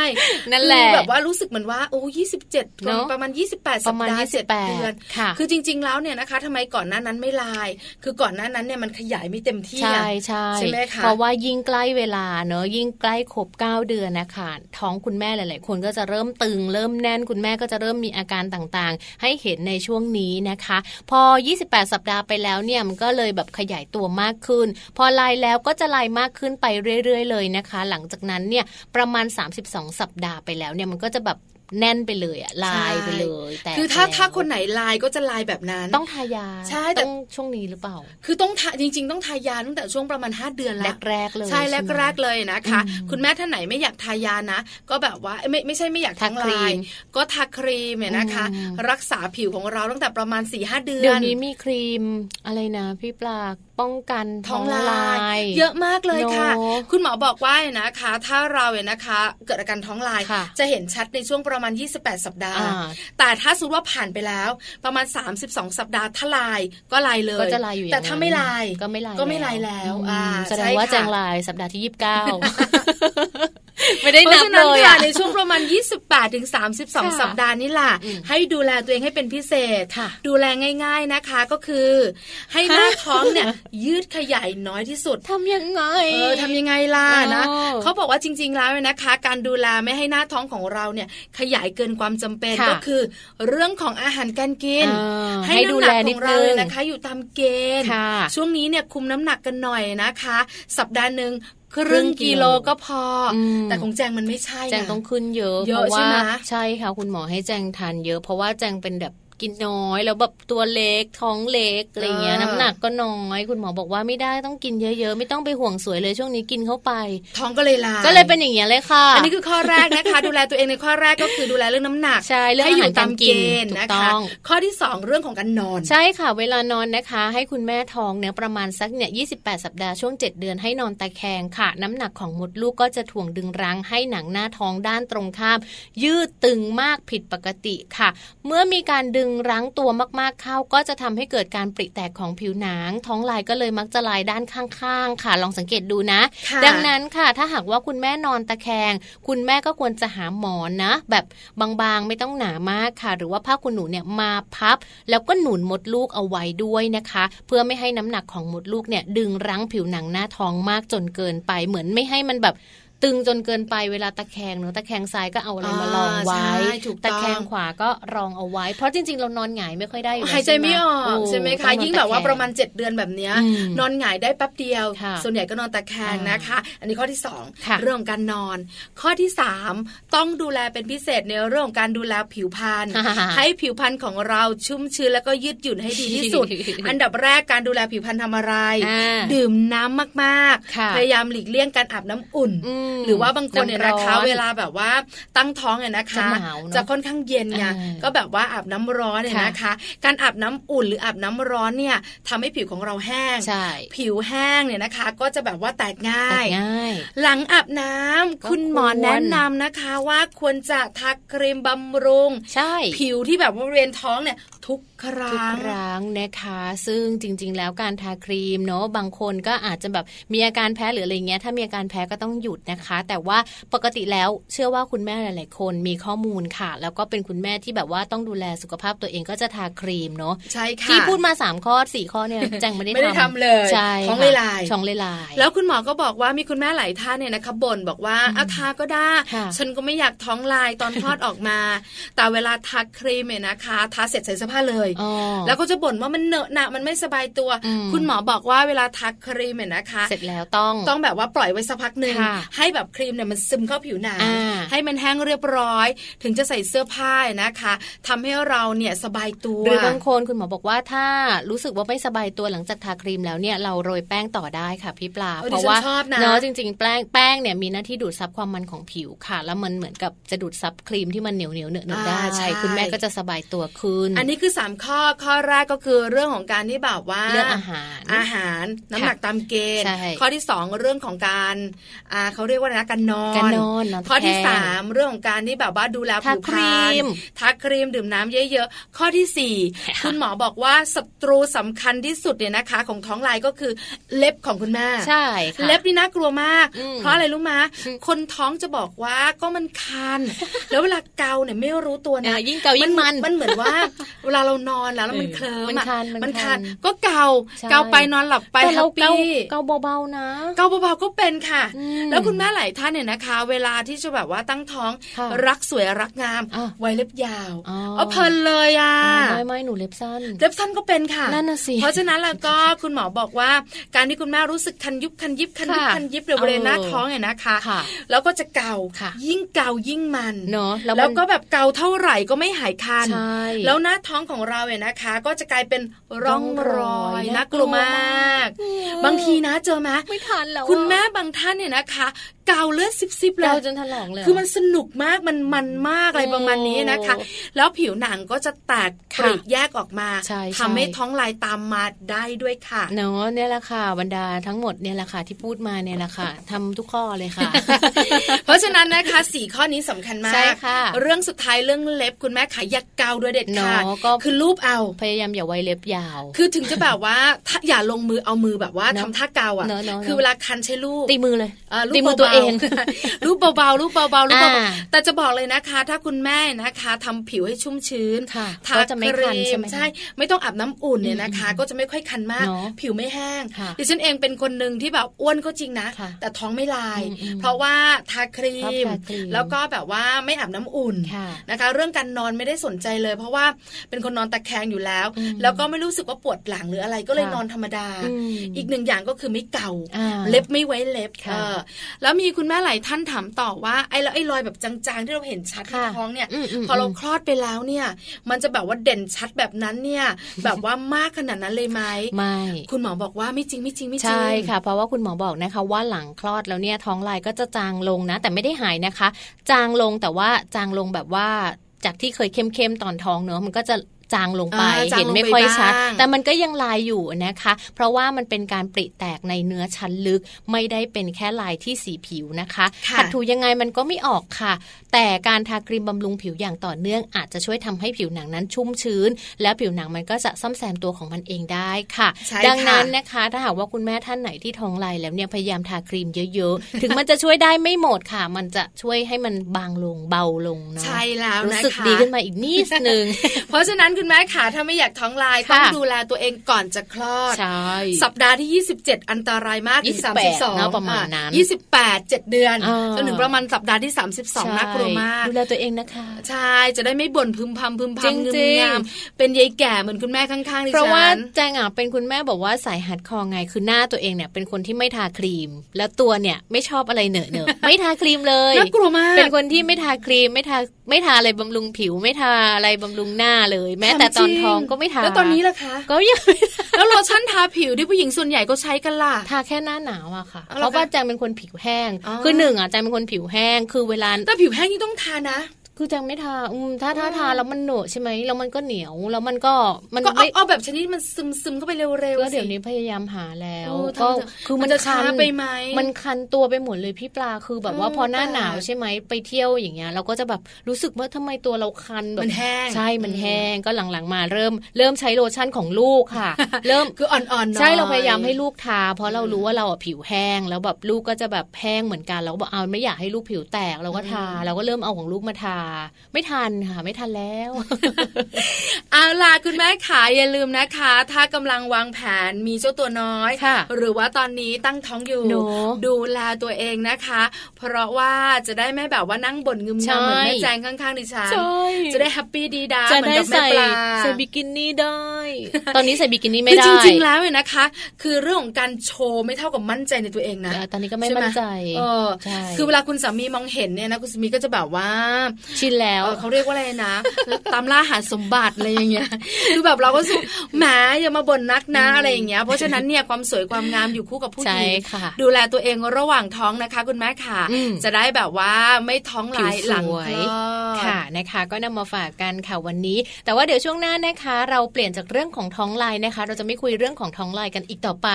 [0.52, 2.66] นั่นแหละแบบว่ารู้สึกเหมือนว่าโอ้ยี่สิบเจ็ด
[3.12, 4.94] ประมาณยี่สิบแปดสัปดาห์เจ็ดเดือน
[5.38, 7.70] คือจริง ๆ แล้วเนี่ยนะคะทำไมก่อนหน้านั้นไม่ลาย
[8.04, 20.78] คือก่อนหน้านั้นเนี่ยมันขยายไม่เต็มที่ใช่ใช่ใช่ไหมคะเพราะว่ายิ่งใกล้เวลาเนอะยิ่งใกล้ครบเก้าเดือนนะคะท้องคุณแม่หลาย ๆ คนก็จะเริ่มตึง เริ่มแน่นคุณแม่ก็จะเริ่มมีอาการต่างๆ ให้เห็นในช่วงนี้นะคะ
[21.10, 21.22] พอ
[21.58, 24.68] 28 สัปดาห์ไปแล้วเนี่ยมันก็เลยแบบขยายตัวมากขึ้น
[24.98, 26.66] พอลายแล้วก็จะลายมากขึ้นไป
[27.04, 29.26] เรื่อย ๆ เลยนะคะ หลังจากนั้นเนี่ยประมาณ
[29.64, 31.38] 32 สัปดาห์ไปแล้วเนี่ยมันก็จะแบบ
[31.80, 37.04] แน่นไปเลยอะลายไปเลย แต่คือถ้าถ้าคนไหนลายก็จะลายแบบนั้น ต้องทายาใช่แต่
[37.36, 41.62] ช่วงนี้หรือเปล่า คือต้องทาจริง ๆ ต้องทายาตั้งแต่ช่วงประมาณ 5 เดือนแล้วแรกๆเลยใช่
[41.98, 46.72] แรกๆเลยนะคะ คุณแม่ท่านไหนไม่อยากทายานะ ก็แบบว่าไม่ไม่ใช่ไม่อยากทั้งลาย
[47.16, 48.46] ก็ทาครีมเนี่ยนะคะ
[48.90, 52.04] รักษาผิวของเราตั้งแต่ประมาณ4ี่ห้าเดือนเดี๋ยวนี้มีครีม
[52.46, 53.40] อะไรนะพี่ปลา
[53.80, 56.50] ป้องกันท้องลาย เยอะมากเลยค่ะ
[56.92, 60.22] คุณหมอบอกว่าเนี่ยนะคะ ถ้าเราเนี่ยนะคะ เกิดอาการท้องลาย
[60.60, 62.66] จะเห็นชัดในช่วงประมาณ 28 สัปดาห์
[63.18, 64.50] แต่ถ้าสมมติว่าผ่านไปแล้ว
[64.86, 65.06] ประมาณ
[65.42, 66.62] 32 สัปดาห์ถ้าลาย
[66.92, 69.94] ก็ลายเลยก็จะลายอยู่แต่ถ้าไม่ลายก็ไม่ลายก็ไม่ลายแล้ว
[70.50, 73.49] แสดงว่าแจงลายสัปดาห์ที่ 29
[74.04, 75.62] ไม่ได้นับเลยในช่วงประมาณ
[75.98, 76.46] 28ถึง
[76.84, 77.94] 32 สัปดาห์นี่แหละ
[78.30, 79.86] ให้ดูแลตัวเองให้เป็นพิเศษ
[80.28, 80.46] ดูแล
[80.84, 81.92] ง่าย ๆนะคะก็คือ
[82.54, 83.48] ให้หน้าท้องเนี่ย
[83.86, 85.82] ยืดขยายน้อยที่สุดทำยังไง
[86.14, 87.44] เออทำยังไงล่ะนะ
[87.82, 91.08] เขาบอกว่าจริง ๆ แล้วนะคะ การดูแลไม่ให้หน้าท้องของเราเนี่ย
[91.40, 93.02] ขยายเกินความจำเป็นก็คือ
[93.48, 94.88] เรื่องของอาหารการกิน
[95.48, 97.42] ให้ดูแลของเรานะคะ อยู่ตามเก
[97.82, 97.88] ณฑ์
[98.36, 100.38] ช่วงนี้เนี่ยคุมน้ำหนักกันหน่อยนะคะ
[100.78, 101.59] สัปดาห์หนึ่งค
[101.92, 103.04] รึ่งกิโลก็พอ
[103.66, 106.08] แต่ของแจงมันไม่ใช่แจงต้องขึ้นเยอะเพราะว่า
[106.50, 116.92] ใช่ค่ะคุณหมอให้แจงทานเยอะ เพราะว่าแจงเป็นแบบ กินน้อย แล้วแบบตัวเล็กท้องเล็กอะไรเงี้ยน้ำหนักก็น้อย คุณหมอบอกว่าไม่ได้ต้องกินเยอะๆ ไม่ต้องไปห่วงสวยเลยช่วงนี้กินเข้าไป
[117.38, 123.24] ท้องก็เลยลาก็เลยเป็นอย่างเงี้ยเลยค่ะ อันนี้คือข้อแรกนะคะ ดูแลตัวเองในข้อแรกก็คือดูแลเรื่องน้ำหนักใช่เรื่องให้อยู่ตามเก
[123.64, 124.10] ณฑ์นะคะ
[124.48, 129.38] ข้อที่ 2 เรื่องของการนอน ใช่ค่ะ เวลานอนนะคะ ให้คุณแม่ท้องเนี่ยประมาณสักเนี่ยยีสั
[129.72, 135.60] ปดาห์ช่วง 7 เดือนให้นอนตะแคงค่ะ น้ำหนักของมดลูกก็จะถ่วงดึงรั้งให้หนังหน้าท้องด้านตรงข้าม
[136.04, 138.10] ยืดตึงมากผิดปกติค่ะ
[138.46, 139.90] เมื่อมีการดึงรั้งตัว
[140.20, 146.22] มากๆเข้าก็จะทำให้เกิดการปริแตกของผิวหนัง ท้องลายก็เลยมักจะลายด้านข้างๆ ค่ะ ลองสังเกตดูนะ
[146.66, 148.94] ดังนั้นค่ะ ถ้าหากว่าคุณแม่นอนตะแคง
[149.28, 151.26] คุณแม่ก็ควรจะหาหมอนนะ แบบ
[151.60, 154.78] บางๆไม่ต้องหนามากค่ะ หรือว่าผ้าคุณหนูเนี่ยมาพับ
[155.10, 162.56] แล้วก็หนุนมดลูกเอาไว้ด้วยนะคะ เพื่อไม่ให้น้ำหนักของมดลูกเนี่ยดึงรั้งผิวหนังหน้าท้องมากจนเกินไปเหมือนไม่ให้มันแบบ
[163.04, 166.46] ตึงจนเกินไปเวลาตะแคงเนอะตะแคงซ้ายก็เอาอะไรมาลองไว้
[167.06, 173.32] ตะแคงขวาก็รองเอาไว้ เพราะจริงๆ เรานอนหงายไม่ค่อยได้หายใจไม่ออกใช่ไหมคะยิ่งแบบว่าประมาณ 7 เดือนแบบนี้
[173.80, 174.86] นอนหงายได้แป๊บเดียว
[175.24, 177.20] ส่วนใหญ่ก็นอนตะแคงนะคะ อันนี้ข้อที่
[177.52, 178.58] 2 เรื่องของการนอน
[179.02, 179.30] ข้อที่
[179.72, 182.88] 3 ต้องดูแลเป็นพิเศษในเรื่องของการดูแลผิวพรรณ
[183.36, 186.46] ให้ผิวพรรณของเราชุ่มชื้นแล้วก็ยืดหยุ่นให้ดีที่สุด
[186.88, 188.54] อันดับแรกการดูแลผิวพรรณทำอะไร
[189.34, 192.54] ดื่มน้ำมากๆ พยายามหลีกเลี่ยงการอาบน้ำอุ่น
[193.06, 194.92] หรือว่าบางคนเนี่ยนะคะ เวลาแบบว่า
[195.38, 196.28] ตั้งท้องเนี่ยนะคะ
[196.76, 197.66] จะค่อนข้างเย็นไง
[198.04, 199.72] ก็แบบว่าอาบน้ำร้อนเนี่ยนะคะ
[200.06, 201.98] การอาบน้ำอุ่นหรืออาบน้ำร้อนเนี่ย
[202.28, 203.38] ทำให้ผิวของเราแห้ง
[203.96, 206.46] ผิวแห้งเนี่ยนะคะ ก็จะแบบว่าแตกง่าย
[207.22, 212.32] หลังอาบน้ำคุณหมอแนะนำนะคะว่าควรจะทาครีมบำรุง
[212.98, 214.38] ผิวที่แบบว่าบริเวณท้องเนี่ย
[214.70, 223.38] ทุกครั้งทุกครั้งนะคะ ซึ่งจริง ๆ แล้วการทาครีมเนาะบางคนก็อาจจะแบบมีอาการแพ้หรืออะไรเงี้ยถ้ามีอาการแพ้ก็ต้องหยุดนะนะคะ แต่ว่า
[223.74, 239.12] ปกติแล้วเชื่อว่าคุณแม่หลาย ๆ คนมีข้อมูลค่ะ แล้วก็เป็นคุณแม่ที่แบบว่าต้องดูแลสุขภาพตัวเองก็จะทาครีมเนาะใช่ค่ะที่พูดมา 3 ข้อ 4 ข้อเนี่ยแจงไม่ได้ไม่ได้ทำเลยใช่ท้องลายช่องลายแล้วคุณหมอก็บอกว่ามีคุณแม่หลายท่านเนี่ยนะคะบ่นบอกว่าเอาทาก็ได้
[239.58, 241.60] ฉันก็ไม่อยากท้องลายตอนคลอดออกมา
[242.16, 244.90] แต่เวลาทาครีมเนี่ยนะคะทาเสร็จใส่เสื้อผ้าเลย
[245.48, 247.50] แล้วก็จะบ่นว่ามันเหนอะหนะมันไม่สบายตัว
[247.92, 252.16] คุณหมอบอกว่าเวลาทาครีมเนี่ยนะคะ เสร็จแล้วต้องต้องแบบว่าปล่อยไว้สักพักหนึ่ง
[252.58, 254.20] ให้แบบครีมเนี่ยมันซึมเข้าผิวหนัง
[254.72, 255.88] ให้มันแห้งเรียบร้อย
[256.24, 257.74] ถึงจะใส่เสื้อผ้านะคะ
[258.08, 261.06] ทำให้เราเนี่ยสบายตัวหรือบางคนคุณหมอบอกว่าถ้า
[261.50, 265.78] รู้สึกว่าไม่สบายตัวหลังจากทาครีมแล้วเนี่ยเราโรยแป้งต่อได้ค่ะพี่ปลาเพราะว่า
[266.22, 279.88] เนาะจริง ๆ แป้งแป้งเนี่ยมีหน้าที่ดูดซับความมันของผิวค่ะ แล้วมันเหมือนกับจะดูดซับครีมที่มันเหนียวเหนียวเนื้อได้ใช่คุณแม่ก็จะสบายตัวขึ้น อันนี้คือ3ข้อข้อแรกก็คือเรื่องของการที่แบบว่าเรื่องอาหารอาหารน้ำหนักตามเกณฑ์
[280.20, 281.56] ข้อที่ 2 เรื่องของการ
[282.14, 284.36] อ่าเขาเรียกว่าอะไรนะการนอนการนอนข้อที่
[284.66, 286.60] 3 เรื่องของการที่แบบว่าดูแลผิวพรร
[286.92, 287.06] ณ
[287.40, 293.72] ทาครีมดื่มน้ำเยอะๆ ข้อที่ 4 คุณหมอบอกว่าศัตรูสำคัญที่สุดเนี่ยนะคะ ของท้องลายก็คือ
[294.16, 295.26] เล็บของคุณแม่ใช่
[295.56, 296.68] ค่ะเล็บนี่น่ากลัวมาก
[297.00, 297.54] เพราะอะไรรู้ไหม
[298.08, 300.22] คนท้องจะบอกว่าก็มันคัน
[300.70, 303.76] แล้วเวลาเกาเนี่ยไม่รู้ตัวนะยิ่งเกายิ่งมันมันเหมือนว่า
[304.26, 307.26] เวลาเรานอนแล้วแล้วมันเคลิ้มมันคันมันคันก็เกา
[307.72, 309.22] เกาไปนอนหลับไปแฮปปี้
[309.52, 310.28] เกาเบาๆนะ
[310.58, 311.64] เกาเบาๆก็เป็นค่ะ
[312.12, 314.92] แล้วคุณแม่หลายท่านเนี่ยนะคะ เวลาที่จะแบบว่าตั้งท้อง
[315.48, 316.44] รักสวยรักงาม
[316.80, 317.54] ไว้เล็บยาว
[317.98, 318.96] เอาเพลินเลยอะ
[319.32, 323.52] ไม่ไม่หนูเล็บสั้นเล็บสั้นก็เป็นค่ะนั่นน่ะสิเพราะฉะนั้นแล้วก็คุณหมอบอกว่า
[323.96, 327.58] การที่คุณแม่รู้สึกคันยุบคันยิบคันยุบคันยิบเบริเวณหน้าท้องเนี่ยนะคะ
[328.10, 328.76] แล้วก็จะเกา
[329.26, 333.08] ยิ่งเกายิ่งมันเนาะแล้วก็แบบเกาเท่าไหร่ก็ไม่หายคัน
[333.66, 335.82] แล้วหน้าท้องของเราเนี่ยนะคะ ก็จะกลายเป็น
[336.24, 338.48] ร่องรอยน่ากลัวมาก
[339.06, 342.08] บางทีนะเจอไหมไม่ทันแล้วคุณแม่บางท่านเนี่ยนะคะ
[342.48, 347.16] เกาเลือดซิบซิบเลยเกาจนถลอกเลยคือมันสนุกมากมันมันมากอะไรประมาณนี้นะคะ
[347.56, 350.10] แล้วผิวหนังก็จะแตกปริแยกออกมา
[350.60, 357.50] ทำให้ท้องลายตามมาได้ด้วยค่ะเนาะเนี่ยแหละค่ะบรรดาทั้งหมดเนี่ยแหละค่ะที่พูดมาเนี่ยแหละค่ะทำทุกข้อเลยค่ะ
[358.46, 360.34] เพราะฉะนั้นนะคะสี่ข้อนี้สำคัญมาก
[360.66, 363.84] ค่ะเรื่องสุดท้ายเรื่องเล็บคุณแม่ขายยักเกาด้วยเด็ดขาด
[364.24, 369.68] คือรูปเอา พยายามอย่าไว้เล็บยาว คือถึงจะแบบว่าถ้าอย่าลงมือเอามือแบบว่าทำท่าเกาอะ
[370.06, 371.52] คือเวลาคันใช้ลูกตีมือเลย
[371.96, 372.52] ตีมือตัวเอง
[373.26, 378.20] รูปเบาๆรูปเบาๆรูปเบาๆแต่จะบอกเลยนะคะ ถ้าคุณแม่นะคะทำผิวให้ชุ่มชื้น
[378.68, 379.86] ทาจะไม่คันใช่ไหมใช่
[380.18, 382.46] ไม่ต้องอาบน้ำอุ่นเนี่ยนะคะ ก็จะไม่ค่อยคันมาก
[382.82, 383.44] ผิวไม่แห้ง
[383.78, 385.88] ดิฉันเองเป็นคนหนึ่งที่แบบอ้วนก็จริงนะ
[386.20, 387.02] แต่ท้องไม่ลาย
[387.40, 387.76] เพราะว่า
[388.12, 388.88] ทาครีม
[389.34, 390.96] แล้วก็แบบว่าไม่อาบน้ำอุ่น
[391.50, 393.46] นะคะ เรื่องการนอนไม่ได้สนใจเลย เพราะว่า
[393.90, 395.08] เป็นคนนอนตะแคงอยู่แล้ว
[395.42, 397.88] แล้วก็ไม่รู้สึกว่าปวดหลังหรืออะไรก็เลยนอนธรรมดา
[398.56, 399.72] อีกหนึ่งอย่างก็คือไม่เก่า
[400.30, 401.12] เล็บไม่ไว้เล็บ
[402.02, 406.28] แล้วมีคุณแม่หลายท่านถามต่อว่าไอ้แล้วไอ้รอยแบบจางๆ ที่เราเห็นชัดที่ท้องเนี่ย
[406.68, 407.86] พอเราคลอดไปแล้วเนี่ย
[408.30, 410.06] มันจะแบบว่าเด่นชัดแบบนั้นเนี่ย
[410.44, 411.82] แบบว่ามากขนาดนั้นเลยไหม
[412.16, 412.38] ไม่
[412.72, 419.08] คุณหมอบอกว่าไม่จริงไม่จริงไม่จริงใช่ค่ะ เพราะว่าคุณหมอบอกนะคะว่าหลังคลอดแล้วเนี่ยท้องลายก็จะจางลงนะ แต่ไม่ได้หายนะคะ
[419.50, 421.28] จางลงแต่ว่าจางลงแบบว่า
[421.86, 423.76] จากที่เคยเข้มๆตอนท้องเนอะมันก็จะ
[424.14, 424.64] จางลงไป
[424.98, 432.66] เห็นไม่ค่อยชัดแต่มันก็ยังลายอยู่นะคะ เพราะว่ามันเป็นการปริแตกในเนื้อชั้นลึก ไม่ได้เป็นแค่ลายที่สีผิวนะคะ
[432.98, 434.54] ขัดถูยังไงมันก็ไม่ออกค่ะ
[434.94, 439.10] แต่การทาครีมบำรุงผิวอย่างต่อเนื่อง อาจจะช่วยทำให้ผิวหนังนั้นชุ่มชื้น
[439.42, 442.10] แล้วผิวหนังมันก็จะซ่อมแซมตัวของมันเองได้ค่ะ
[442.48, 453.04] ดังนั้นนะคะ ถ้าหากว่าคุณแม่ท่านไหนที่ท้องลายแล้วเนี่ยพยายามทาครีมเยอะๆ ถึงมันจะช่วยได้ไม่หมดค่ะ มันจะช่วยให้มันบางลงเบาลงนะใช่แล้วรู้สึกดีขึ้นมาอีกนิดนึง
[453.50, 457.36] เพราะฉะนั้นคุณแม่ขาถ้าไม่อยากท้องลายต้องดูแลตัวเองก่อนจะคลอด
[458.04, 459.98] สัปดาห์ที่ 27 อันตรายมากที่
[460.36, 461.32] 32ประมาณนั้น
[461.72, 462.58] 28 7 เดือน
[462.96, 463.92] จนถึงประมาณสัปดาห์ที่
[464.24, 468.80] 32น่ากลัวมากดูแลตัวเองนะคะใช่จะได้ไม่บ่นพึมพำพึมพำเงงาม
[469.18, 480.58] เป็นยายแก่เหมือนคุณแม่ข้างๆดิฉันเพราะว่าแจงอะเป็นคุณแม่บอกว่าสายหัดคอไงคือหน้าตัวเองเนี่ยเป็นคนที่ไม่ทาครีม แล้วตัวเนี่ยไม่ชอบอะไรเหนอะเนอะไม่ทาครีมเลยน่ากลัวมากเป็นคนที่ไม่ทาครีมไม่ทา
[480.90, 486.22] ไม่ทาอะไรบำรุงผิวไม่ทาอะไรบำรุงหน้าเลยแม้แต่ตอนท้องก็ไม่ทาแล้วตอนนี้ล่ะคะ ก็ยัง
[486.78, 491.90] แล้วโลชั่นทาผิวที่ผู้หญิงส่วนใหญ่ก็ใช้กันล่ะทาแค่หน้าหนาวอะค่ะเพราะว่าแจงเป็นคนผิวแห้ง
[492.24, 495.40] คือหนึ่งอะแจงเป็นคนผิวแห้งคือเวลาแต่ผิวแห้งนี่ต้องทานะ
[495.82, 499.54] คือจังไม่ทาอืมถ้าถ้าทาแล้วมันเหนอะใช่ไหมแล้วมันก็เหนียวแล้วมันก็
[499.96, 503.72] มันก็เอาแบบชนิดมันซึมซึมเข้าไปเร็วๆก็เดี๋ยวนี้พยายามหาแล้ว
[504.02, 504.10] ก็
[504.48, 505.46] คือมันจะคันไปไหม
[505.78, 516.32] มันคันตัวไปหมดเลยพี่ปลาคือแบบว่าพอหน้าหนาวใช่ไหมไปเที่ยวอย่างเงี้ยเราก็จะแบบรู้สึกว่าทำไมตัวเราคันแบบมันแห้งใช่มันแห้งก็หลังๆ มาเริ่มเริ่มใช้โลชั่นของลูกค่ะ
[516.68, 525.60] เริ่มคืออ่อนๆใช่เราพยายามให้ลูกทา เพราะเรารู้ว่าเราผิวแห้งแล้วแบบลูกก็จะแบบแห้งเหมือนกันเราก็บอกเอาไม่อยากให้ลูกผิวแตกเราก็ทาเราก็เริ่มเอาของลูกมาทา
[526.14, 527.52] ไม่ทันค่ะ ไม่ทันแล้ว
[528.92, 532.00] เอาล่ะคุณแม่ขาอย่าลืมนะคะ ถ้ากำลังวางแผ
[532.30, 533.32] นมีเจ้าตัวน้อย
[533.76, 535.24] หรือว่าตอนนี้ตั้งท้องอยู่
[535.86, 537.22] ดูแลตัวเองนะคะ
[537.58, 538.14] เพราะว่า
[538.48, 541.32] จะได้ไม่แบบว่านั่งบ่นงึมงำเหมือนแม่แจงข้างๆดิฉัน
[541.94, 545.00] จะได้ happy ดี๊ด๊าเหมือนกับแม่ปลาใส่บิกินี่ได้
[545.76, 547.66] ตอนนี้ใส่บิกินี่ไม่ได้จริงๆแล้วเนี่ยนะคะ
[548.02, 551.42] คือเรื่องของการโชว์ไม่เท่ากับมั่นใจในตัวเองนะตอนนี้ก็ไม่มั่นใจ
[552.58, 554.90] คือเวลาคุณสามีมองเห็นเนี่ยนะคุณสามีก็จะแบบว่า
[555.60, 556.94] ชินแล้วเขาเรียกว่าอะไรนะ
[557.54, 559.10] ตามล่าหาสมบัติอะไรอย่างเงี้ย
[559.54, 560.18] คือแบบเราก็สุ
[560.58, 560.66] แหม
[561.02, 564.72] อย่ามาบ่นนักนะอะไรอย่างเงี้ยเพราะฉะนั้นเนี่ยความสวยความงามอยู่คู่กับผู้หญิง
[565.22, 567.42] ดูแลตัวเองระหว่างท้องนะคะ คุณแม่ค่ะ
[567.84, 568.54] จะได้แบบว่า
[568.86, 569.86] ไม่ท้องลายหลัง
[570.84, 578.10] ค่ะนะคะ ก็นำมาฝากกันค่ะวันนี้ แต่ว่าเดี๋ยวช่วงหน้านะคะ เราเปลี่ยนจากเรื่องของท้องลายนะคะ เราจะไม่คุยเรื่องของท้องลายกันอีกต่อไป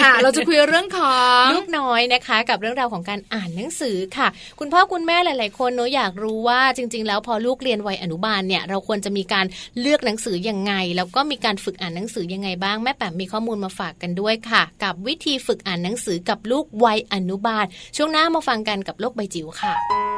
[0.00, 4.28] ค่ะ เราจะคุยเรื่องของลูกน้อยนะคะ กับเรื่องราวของการอ่านหนังสือค่ะ
[4.60, 9.46] คุณพ่อคุณแม่หลาย ๆ คนเนอะอยากรู้ว่าจจริง ๆ แล้วพอลูกเรียนวัยอนุบาลเนี่ยเราควรจะมีการ
[9.80, 17.66] เลือกหนังสือยังไง แล้วก็มีการฝึกอ่านหนังสือยังไงบ้างแม่แป๋มมีข้อมูลมาฝากกันด้วยค่ะ กับวิธีฝึกอ่านหนังสือกับลูกวัยอนุบาล
[17.96, 20.09] ช่วงหน้ามาฟังกันกับโลกใบจิ๋วค่ะ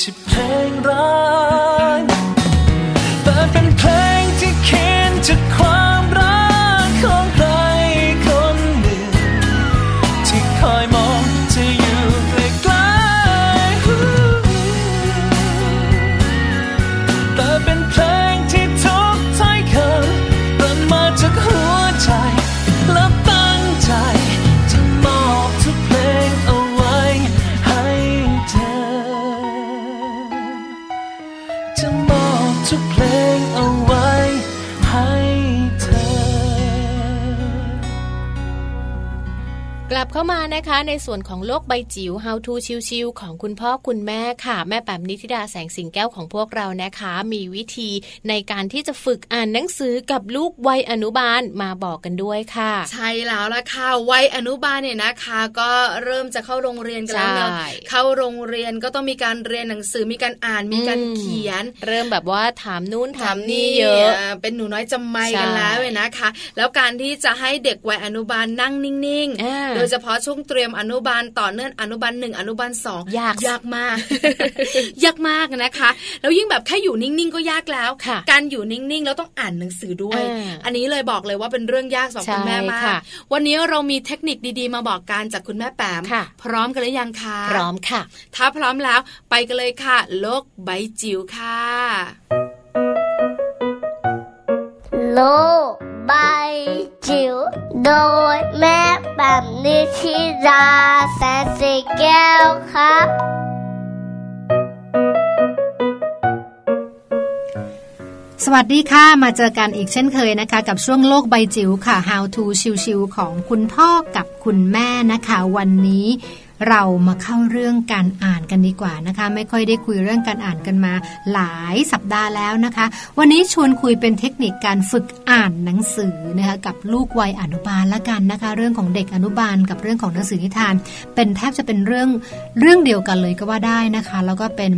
[0.00, 0.38] ที่เพล
[0.70, 1.08] งรั
[1.46, 1.47] ก
[40.68, 42.54] นะคะ ในส่วนของโลกใบจิ๋ว How to
[42.88, 47.90] ชิวๆของคุณพ่อคุณแม่ค่ะ แม่แปมนิธิดาแสงสิงแก้วของพวกเรานะคะ มีวิธี
[48.28, 55.70] ในการที่จะฝึกอ่านหนังสือกับลูกวัยอนุบาลมาบอกกันด้วยค่ะ ใช่แล้วล่ะค่ะวัยอนุบาลเนี่ยนะคะ ก็
[56.04, 64.10] เริ่มจะเข้าโรงเรียนกันแล้วเนอะใช่เข้าโรงเรียนก็ต้องมีการเรียนหนังสือมีการอ่านมีการเขียน เริ่มแบบว่าถามนู่นถามถามนี่นี่เยอะ
[64.42, 73.96] เป็นหนูน้อยจำไม่ใช่กันแล้วเลยนะคะ แล้วการที่จะให้เด็กวัยอนุบาลนั่งนิ่งอ่าๆโดยเฉพาะช่วงเตรียมอนุบาลต่อเนื่องอนุบาลหนึ่งอนุบาลสองยากยากมาก
[75.04, 75.90] ยากมากนะคะ
[76.20, 82.98] แล้วยิ่งแบบแค่อยู่นิ่งๆก็ยากแล้วค่ะการอยู่นิ่งๆแล้วต้องอ่านหนังสือด้วยอ่าอันนี้เลยบอกเลยว่าเป็นเรื่องยากสำหรับคุณแม่มากใช่ค่ะ
[83.32, 88.00] วันนี้เรามีเทคนิคดีๆ มาบอกกันจากคุณแม่แปมค่ะพร้อมกันหรือยังคะพร้อมค่ะ
[88.34, 89.00] ถ้าพร้อมแล้ว
[89.30, 91.58] ไปกันเลยค่ะ โลกใบจิ๋วค่ะ
[95.14, 95.20] โล
[95.68, 95.72] ก
[96.06, 96.12] ใบ
[97.06, 97.36] จิ๋ว
[97.84, 97.90] โด
[98.34, 98.97] ยแม่แบบ
[99.64, 100.66] นิชิรา
[101.14, 103.06] แสนสีแก้วครับ
[108.44, 112.44] สวัสดีค่ะ มาเจอกันอีกเช่นเคยนะคะ กับช่วงโลกใบจิ๋วค่ะ How to
[112.84, 116.06] ชิวๆของคุณพ่อกับคุณแม่นะคะ วันนี้
[116.68, 120.92] เรามาเข้าเรื่องการอ่านกันดีกว่านะคะ ไม่ค่อยได้คุยเรื่องการอ่านกันมา
[121.32, 122.86] หลายสัปดาห์แล้วนะคะ
[123.18, 130.74] วันนี้ชวนคุยเป็นเทคนิคการฝึกอ่านหนังสือนะคะกับลูกวัยอนุบาลละกันนะคะ เรื่องของเด็กอนุบาลกับเรื่องของหนังสือนิทาน
[131.14, 132.08] เป็นแทบจะเป็นเรื่อง
[132.60, 134.72] เรื่องเดียวกันเลยก็ว่าได้นะคะ แล้วก็เป็น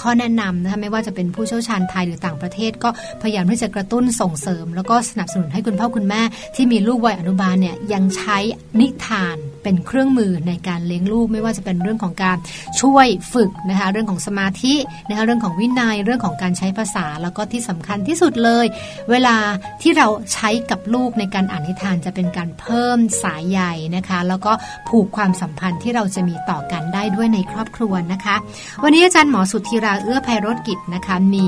[0.00, 2.88] ข้อแนะนำนะคะไม่ว่าจะเป็นผู้เชี่ยวชาญไทยหรือต่างประเทศ ก็
[3.22, 6.22] พยายามที่จะกระตุ้นส่งเสริม แล้วก็สนับสนุนให้คุณพ่อคุณแม่
[6.56, 8.38] ที่มีลูกวัยอนุบาลเนี่ยยังใช้
[8.80, 12.36] นิทานเป็นเครื่องมือในการเลี้ยงลูกไม่ว่าจะเป็นเรื่องของการ
[12.80, 14.74] ช่วยฝึกนะคะเรื่องของสมาธิ
[15.08, 18.66] นะคะเรื่องของวินัยเรื่องของการใช้ภาษาแล้วก็ที่สำคัญที่สุดเลย
[19.10, 19.36] เวลา
[19.82, 23.60] ที่เราใช้กับลูกในการอ่านนิทานจะเป็นการเพิ่มสายใย
[23.96, 24.52] นะคะ แล้วก็
[24.88, 28.36] ผูกความสัมพันธ์ที่เราจะมีต่อกันได้ด้วยในครอบครัวนะคะ
[28.82, 31.46] วันนี้อาจารย์หมอสุธิราเอื้อไพโรธกิจนะคะมี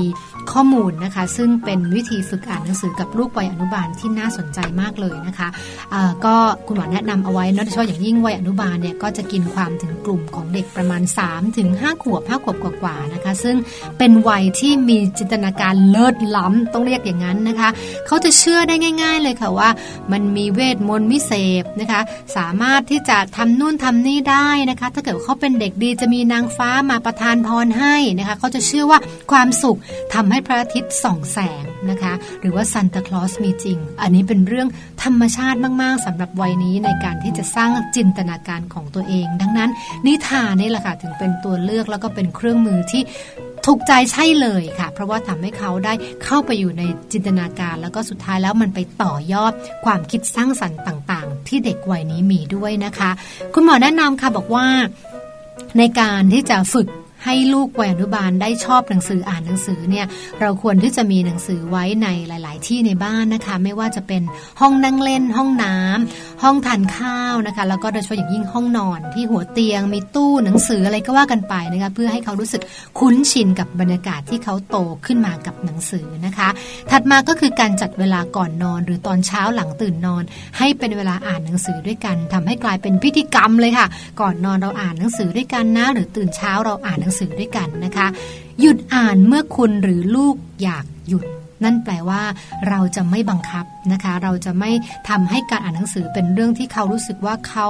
[0.51, 5.47] ข้อมูลนะคะ ซึ่งเป็นวิธีฝึกอ่านหนังสือกับลูกวัยอนุบาลที่น่าสนใจมากเลยนะคะ
[5.93, 6.35] อ่าก็
[6.67, 13.55] คุณหมอแนะนำเอาไว้นะโดยเฉพาะอย่างยิ่งวัยอนุบาลเนี่ยก็จะกินความถึงกลุ่มของเด็กประมาณ 3 ถึง 5 ขวบ 5 ขวบกว่าๆนะคะ ซึ่ง
[13.97, 17.69] เป็นวัยที่มีจินตนาการเลิศล้ำต้องเรียกอย่างนั้นนะคะ
[18.07, 19.69] เขาจะเชื่อได้ง่าย ๆ เลยค่ะว่า
[20.11, 22.01] มันมีเวทมนต์วิเศษนะคะ
[22.37, 28.99] สามารถที่จะทำนู่นทำนี่ได้นะคะ ถ้าเกิดเขาเป็นเด็กดีจะมีนางฟ้ามาประทานพรให้นะคะ เขาจะเชื่อว่า
[29.31, 29.79] ความสุข
[30.13, 34.67] ทำให้พระอาทิตย์ส่องแสงนะคะ หรือว่าซันตาคลอสมีจริง อันนี้เป็นเรื่อง
[35.03, 39.69] ธรรมชาติมาก ๆสำหรับวัยนี้ในการที่จะสร้างจินตนาการของตัวเอง ดังนั้น
[40.05, 43.01] นิทานนี่แหละค่ะถึงเป็นตัวเลือกแล้วก็เป็นเครื่องมือที่
[43.65, 49.53] ถูกใจใช่เลยค่ะ เพราะว่าทำให้เขาได้เข้าไปอยู่ในจินตนาการ แล้วก็สุดท้ายแล้วมันไปต่อยอด
[49.85, 53.11] ความคิดสร้างสรรค์ต่าง ๆ ที่เด็กวัยนี้มีด้วยนะคะ
[53.53, 54.67] คุณหมอแนะนำค่ะบอกว่า
[55.77, 56.87] ในการที่จะฝึก
[57.25, 60.05] ให้ลูกวัยอนุบาลได้ชอบหนังสืออ่านหนังสือเนี่ย
[60.41, 64.21] เราควรที่จะมีหนังสือไว้ในหลาย ๆ ที่ในบ้านนะคะ ไม่ว่าจะเป็น
[64.61, 72.61] ห้องนั่งเล่น ห้องน้ำห้องทานข้าวนะคะ แล้วก็โดยเฉพาะอย่างยิ่งห้องนอน ที่หัวเตียงมีตู้หนังสืออะไรก็ว่ากันไปนะคะเพื่อให้เขารู้สึก
[72.99, 76.49] คุ้นชินกับบรรยากาศที่เขาโตขึ้นมากับหนังสือนะคะ
[76.91, 80.23] ถัดมาก็คือการจัดเวลาก่อนนอน หรือตอนเช้าหลังตื่นนอน
[80.57, 83.87] ให้เป็นเวลาอ่านหนังสือด้วยกันทำให้กลายเป็นพิธีกรรมเลยค่ะ
[84.21, 88.07] ก่อนนอนเราอ่านหนังสือด้วยกันนะ หรือตื่นเช้าเราอ่านหนังสือด้วยกันนะคะ
[88.61, 91.25] หยุดอ่านเมื่อคุณหรือลูกอยากหยุด
[91.65, 92.21] นั่นแปลว่า
[92.69, 94.71] เราจะไม่บังคับนะคะ เราจะไม่
[95.09, 97.67] ทำให้การอ่านหนังสือเป็นเรื่องที่เขารู้สึกว่าเขา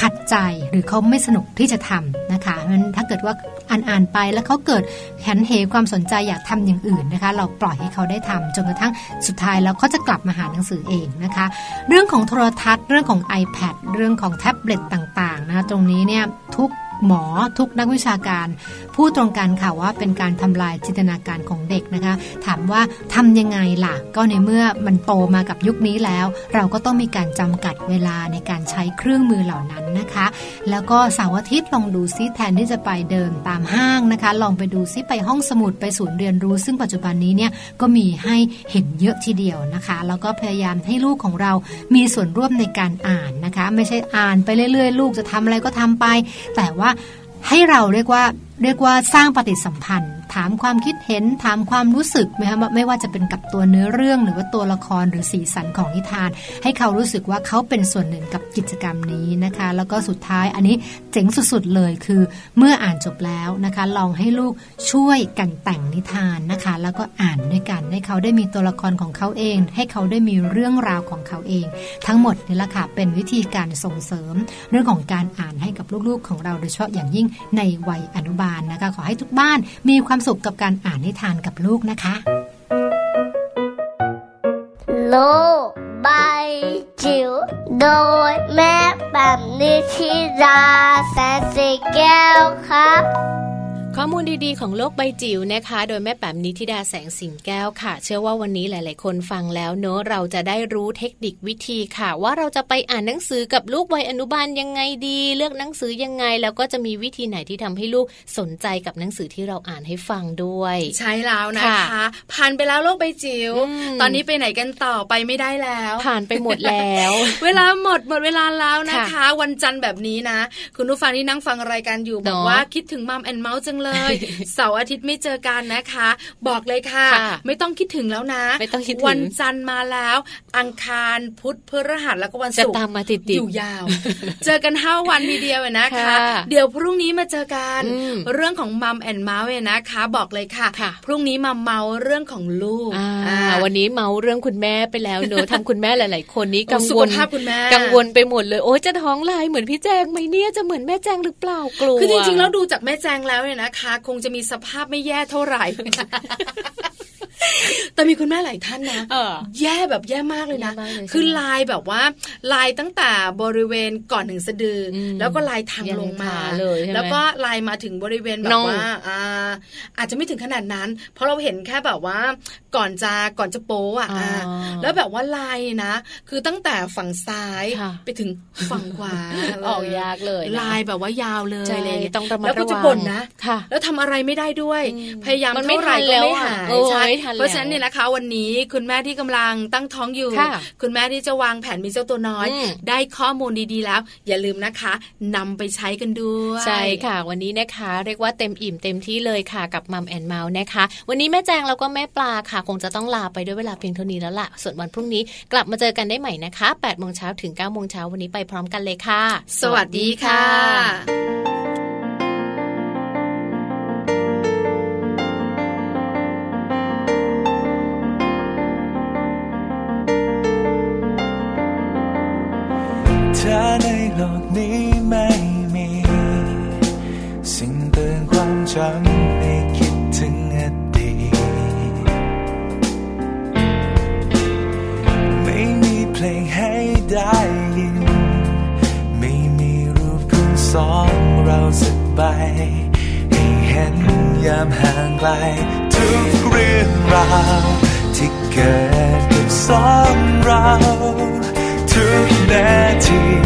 [0.00, 0.36] ขัดใจ
[0.70, 3.34] หรือเขาไม่สนุกที่จะทำนะคะนั้นถ้าเกิดว่า
[3.70, 4.82] อ่านอ่านไปแล้วเขาเกิด
[5.26, 8.92] หันเหความสนใจอยากทำอย่างอื่นนะคะ เราปล่อยให้เขาได้ทำจนกระทั่ง
[9.26, 11.46] สุดท้ายแล้วเขาจะกลับมาหาหนังสือเองนะคะ
[11.88, 16.24] เรื่องของโทรทัศน์ เรื่องของ iPad เรื่องของแท็บเล็ตต่างๆนะคะตรงนี้เนี่ย
[16.56, 16.70] ทุก
[17.06, 17.22] หมอ
[17.58, 18.46] ทุกนักวิชาการ
[18.94, 22.14] พูดตรงกันค่ะว่าเป็นการทำลายจินตนาการของเด็กนะคะ
[22.46, 22.80] ถามว่า
[23.14, 30.26] ทำยังไงล่ะ ก็ในเมื่อมันโตมากับยุคนี้แล้ว เราก็ต้องมีการจำกัดเวลาในการใช้เครื่องมือเหล่านั้นนะคะ
[30.70, 38.36] แล้วก็เสาร์อาทิตย์ลองดูซิแทนที่จะไปเดินตามห้างนะคะ ลองไปดูซิไปห้องสมุดไปศูนย์เรียนรู้ ซึ่งปัจจุบันนี้เนี่ยก็มีให้
[38.70, 41.52] เห็นเยอะทีเดียวนะคะ แล้วก็พยายามให้ลูกของเรา
[41.94, 46.06] มีส่วนร่วมในการอ่านนะคะ ไม่ใช่อ่านไปเรื่อยๆ ลูกจะทำอะไรก็ทำไป
[46.56, 46.89] แต่ว่า
[47.48, 48.24] ให้เราเรียกว่า
[48.62, 56.30] เรียกว่าสร้างปฏิสัมพันธ์ ถามความคิดเห็นถามความรู้สึกไหมคะไม่ว่าจะเป็นกับตัวเนื้อเรื่องหรือว่าตัวละครหรือสีสันของนิทาน
[56.62, 60.76] ให้เขารู้สึกว่าเขาเป็นส่วนหนึ่งกับกิจกรรมนี้นะคะ แล้วก็สุดท้ายอันนี้
[61.12, 62.22] เจ๋งสุดๆเลยคือ
[62.58, 64.52] เมื่ออ่านจบแล้วนะคะ ลองให้ลูก
[64.90, 71.66] ช่วยกันแต่งนิทานนะคะ แล้วก็อ่านด้วยกันให้เขาได้มีตัวละครของเขาเอง ให้เขาได้มีเรื่องราวของเขาเอง
[72.06, 74.34] ทั้งหมดนี่แหละค่ะเป็นวิธีการส่งเสริม
[74.70, 77.26] เรื่องของการอ่านให้กับลูกๆของเราโดยเฉพาะอย่างยิ่ง
[77.56, 79.58] ในวัยอนุบาลนะคะ ขอให้ทุกบ้าน
[79.88, 82.14] มีความสุขกับการอ่านนิทานกับลูกนะคะ
[85.08, 85.16] โล
[85.64, 85.66] ก
[86.02, 86.08] ใบ
[87.02, 87.30] จิ๋ว
[87.80, 87.86] โด
[88.30, 88.76] ยแม่
[89.12, 90.12] แบบนิชิ
[90.42, 90.62] รา
[91.10, 93.02] แสนสีแก้วครับ
[93.96, 108.06] ข้อมูลดีๆ ของโลกใบจิ๋วนะคะ โดยแม่แป๋มนิธิดาแสงสิงแก้วค่ะ เชื่อว่าวันนี้หลาย ๆ คนฟังแล้วเนอะเราจะได้รู้เทคนิควิธีค่ะ ว่าเราจะไปอ่านหนังสือกับลูกวัยอนุบาลยังไงดี เลือกหนังสือยังไง แล้วก็จะมีวิธีไหนที่ทำให้ลูก
[108.38, 113.52] สนใจกับหนังสือที่เราอ่านให้ฟังด้วย ใช่แล้วนะคะผ่านไปแล้วโลกใบจิ๋ว
[114.00, 117.12] ตอนนี้ไปไหนกันต่อไปไม่ได้แล้ว ผ่านไปหมดแล้ว
[117.44, 120.38] เวลาหมดหมดเวลาแล้วนะคะ วันจันทร์แบบนี้นะ
[120.76, 124.12] คุณผู้ฟังที่นั่งฟังรายการอยู่บอกว่าคิดถึงมัมแอนด์เมาท์จังเลย
[124.54, 126.08] เสาร์อาทิตย์ไม่เจอกันนะคะ
[126.48, 127.08] บอกเลยค่ะ
[127.46, 130.16] ไม่ต้องคิดถึงแล้วนะไม่ต้องคิดวันจันทร์มาแล้ว
[130.58, 133.84] อังคารพุธพฤหัสแล้วก็วันศุกร์จะตามมาติดอยู่ยาว
[134.44, 136.14] เจอกันห้าวันทีเดียวนะคะ
[136.50, 137.82] เดี๋ยวพรุ่งนี้มาเจอกัน
[138.34, 140.68] เรื่องของมัมแอนด์เมาท์นะคะ บอกเลยค่ะ
[141.04, 142.90] พรุ่งนี้มาเมาท์เรื่องของลูก
[143.64, 155.64] วันนี้เมาเรื่องคุณแม่ไปแล้วเนอะทำคุณแม่หลาย ๆ คนนี้กังวลภาพคุณแม่กังวลไปหมดเลยโอ้ยจะท้องลายเหมือนพี่แจงไหมเนี่ยจะเหมือนแม่แจงหรือเปล่ากลัวคือจริงๆแล้วดูจากแม่แจงแล้วเนี่ยนะคะ คงจะมีสภาพไม่แย่เท่าไหร่
[157.94, 159.02] แต่มีคุณแม่หลายท่านนะ
[159.60, 160.72] แย่แบบแย่มากเลยนะ
[161.12, 162.02] คือลายแบบว่า
[162.52, 163.10] ลายตั้งแต่
[163.42, 164.80] บริเวณก่อนถึงสะดือ
[165.20, 168.80] แล้วก็ลายทางลงมาเลยแล้วก็ลายมาถึงบริเวณแบบว่า
[169.98, 172.18] อาจจะไม่ถึงขนาดนั้น เพราะเราเห็นแค่แบบว่า
[172.76, 174.08] ก่อนจะก่อนจะโป้อะ
[174.82, 175.92] แล้วแบบว่าลายนะ
[176.28, 177.64] คือตั้งแต่ฝั่งซ้าย
[178.04, 178.30] ไปถึง
[178.70, 179.16] ฝั่งขวา
[179.68, 181.66] ออกยากเลย ลายแบบว่ายาวเลย
[182.16, 183.22] ต้องระมัดระวังแล้วก็จะบ่นนะ
[183.70, 184.82] แล้วทำอะไรไม่ได้ด้วย
[185.24, 187.04] พยายามเท่าไหร่ก็ไม่หายใช่
[187.38, 190.30] เพราะฉะนั้นเนี่ยนะคะ วันนี้คุณแม่ที่กำลังตั้งท้องอยู่
[190.82, 192.46] คุณแม่ที่จะวางแผนมีเจ้าตัวน้อย
[192.88, 194.92] ได้ข้อมูลดีๆแล้ว อย่าลืมนะคะ
[195.36, 205.22] นำไปใช้กันด้วยใช่ค่ะ วันนี้นะคะ เรียกว่าเต็มอิ่มเต็มที่เลยค่ะกับมัมแอนเมาส์นะคะ วันนี้แม่แจงแล้วก็แม่ปลาค่ะ คงจะต้องลาไปด้วยเวลาเพียงเท่านี้แล้วล่ะส่วนวันพรุ่งนี้
[205.52, 209.22] กลับมาเจอกันได้ใหม่นะคะ8โมงเช้าถึง9โมงเช้าวันนี้ไปพร้อมกันเลยค่ะ
[209.60, 211.59] สวัสดีค่ะ
[224.22, 225.28] โลกนี้ไม่
[225.74, 225.88] มี
[227.54, 230.58] สิ่งเตือนความจำให้คิดถึงอ
[230.96, 231.12] ดี
[231.92, 231.94] ต
[235.44, 236.72] ไม่มีเพลงให้
[237.10, 237.36] ได้
[237.76, 237.98] ยิน
[239.18, 241.12] ไม่มีรูปคุณสอง
[241.44, 242.20] เราสักใบ
[243.32, 243.96] ให้เห็น
[244.46, 245.30] ยามห่างไกล
[245.94, 247.64] ทุกเรื่องราว
[248.16, 248.74] ที่เกิ
[249.18, 250.66] ดกับสองเรา
[251.92, 252.68] ทุกนา
[253.06, 253.39] ที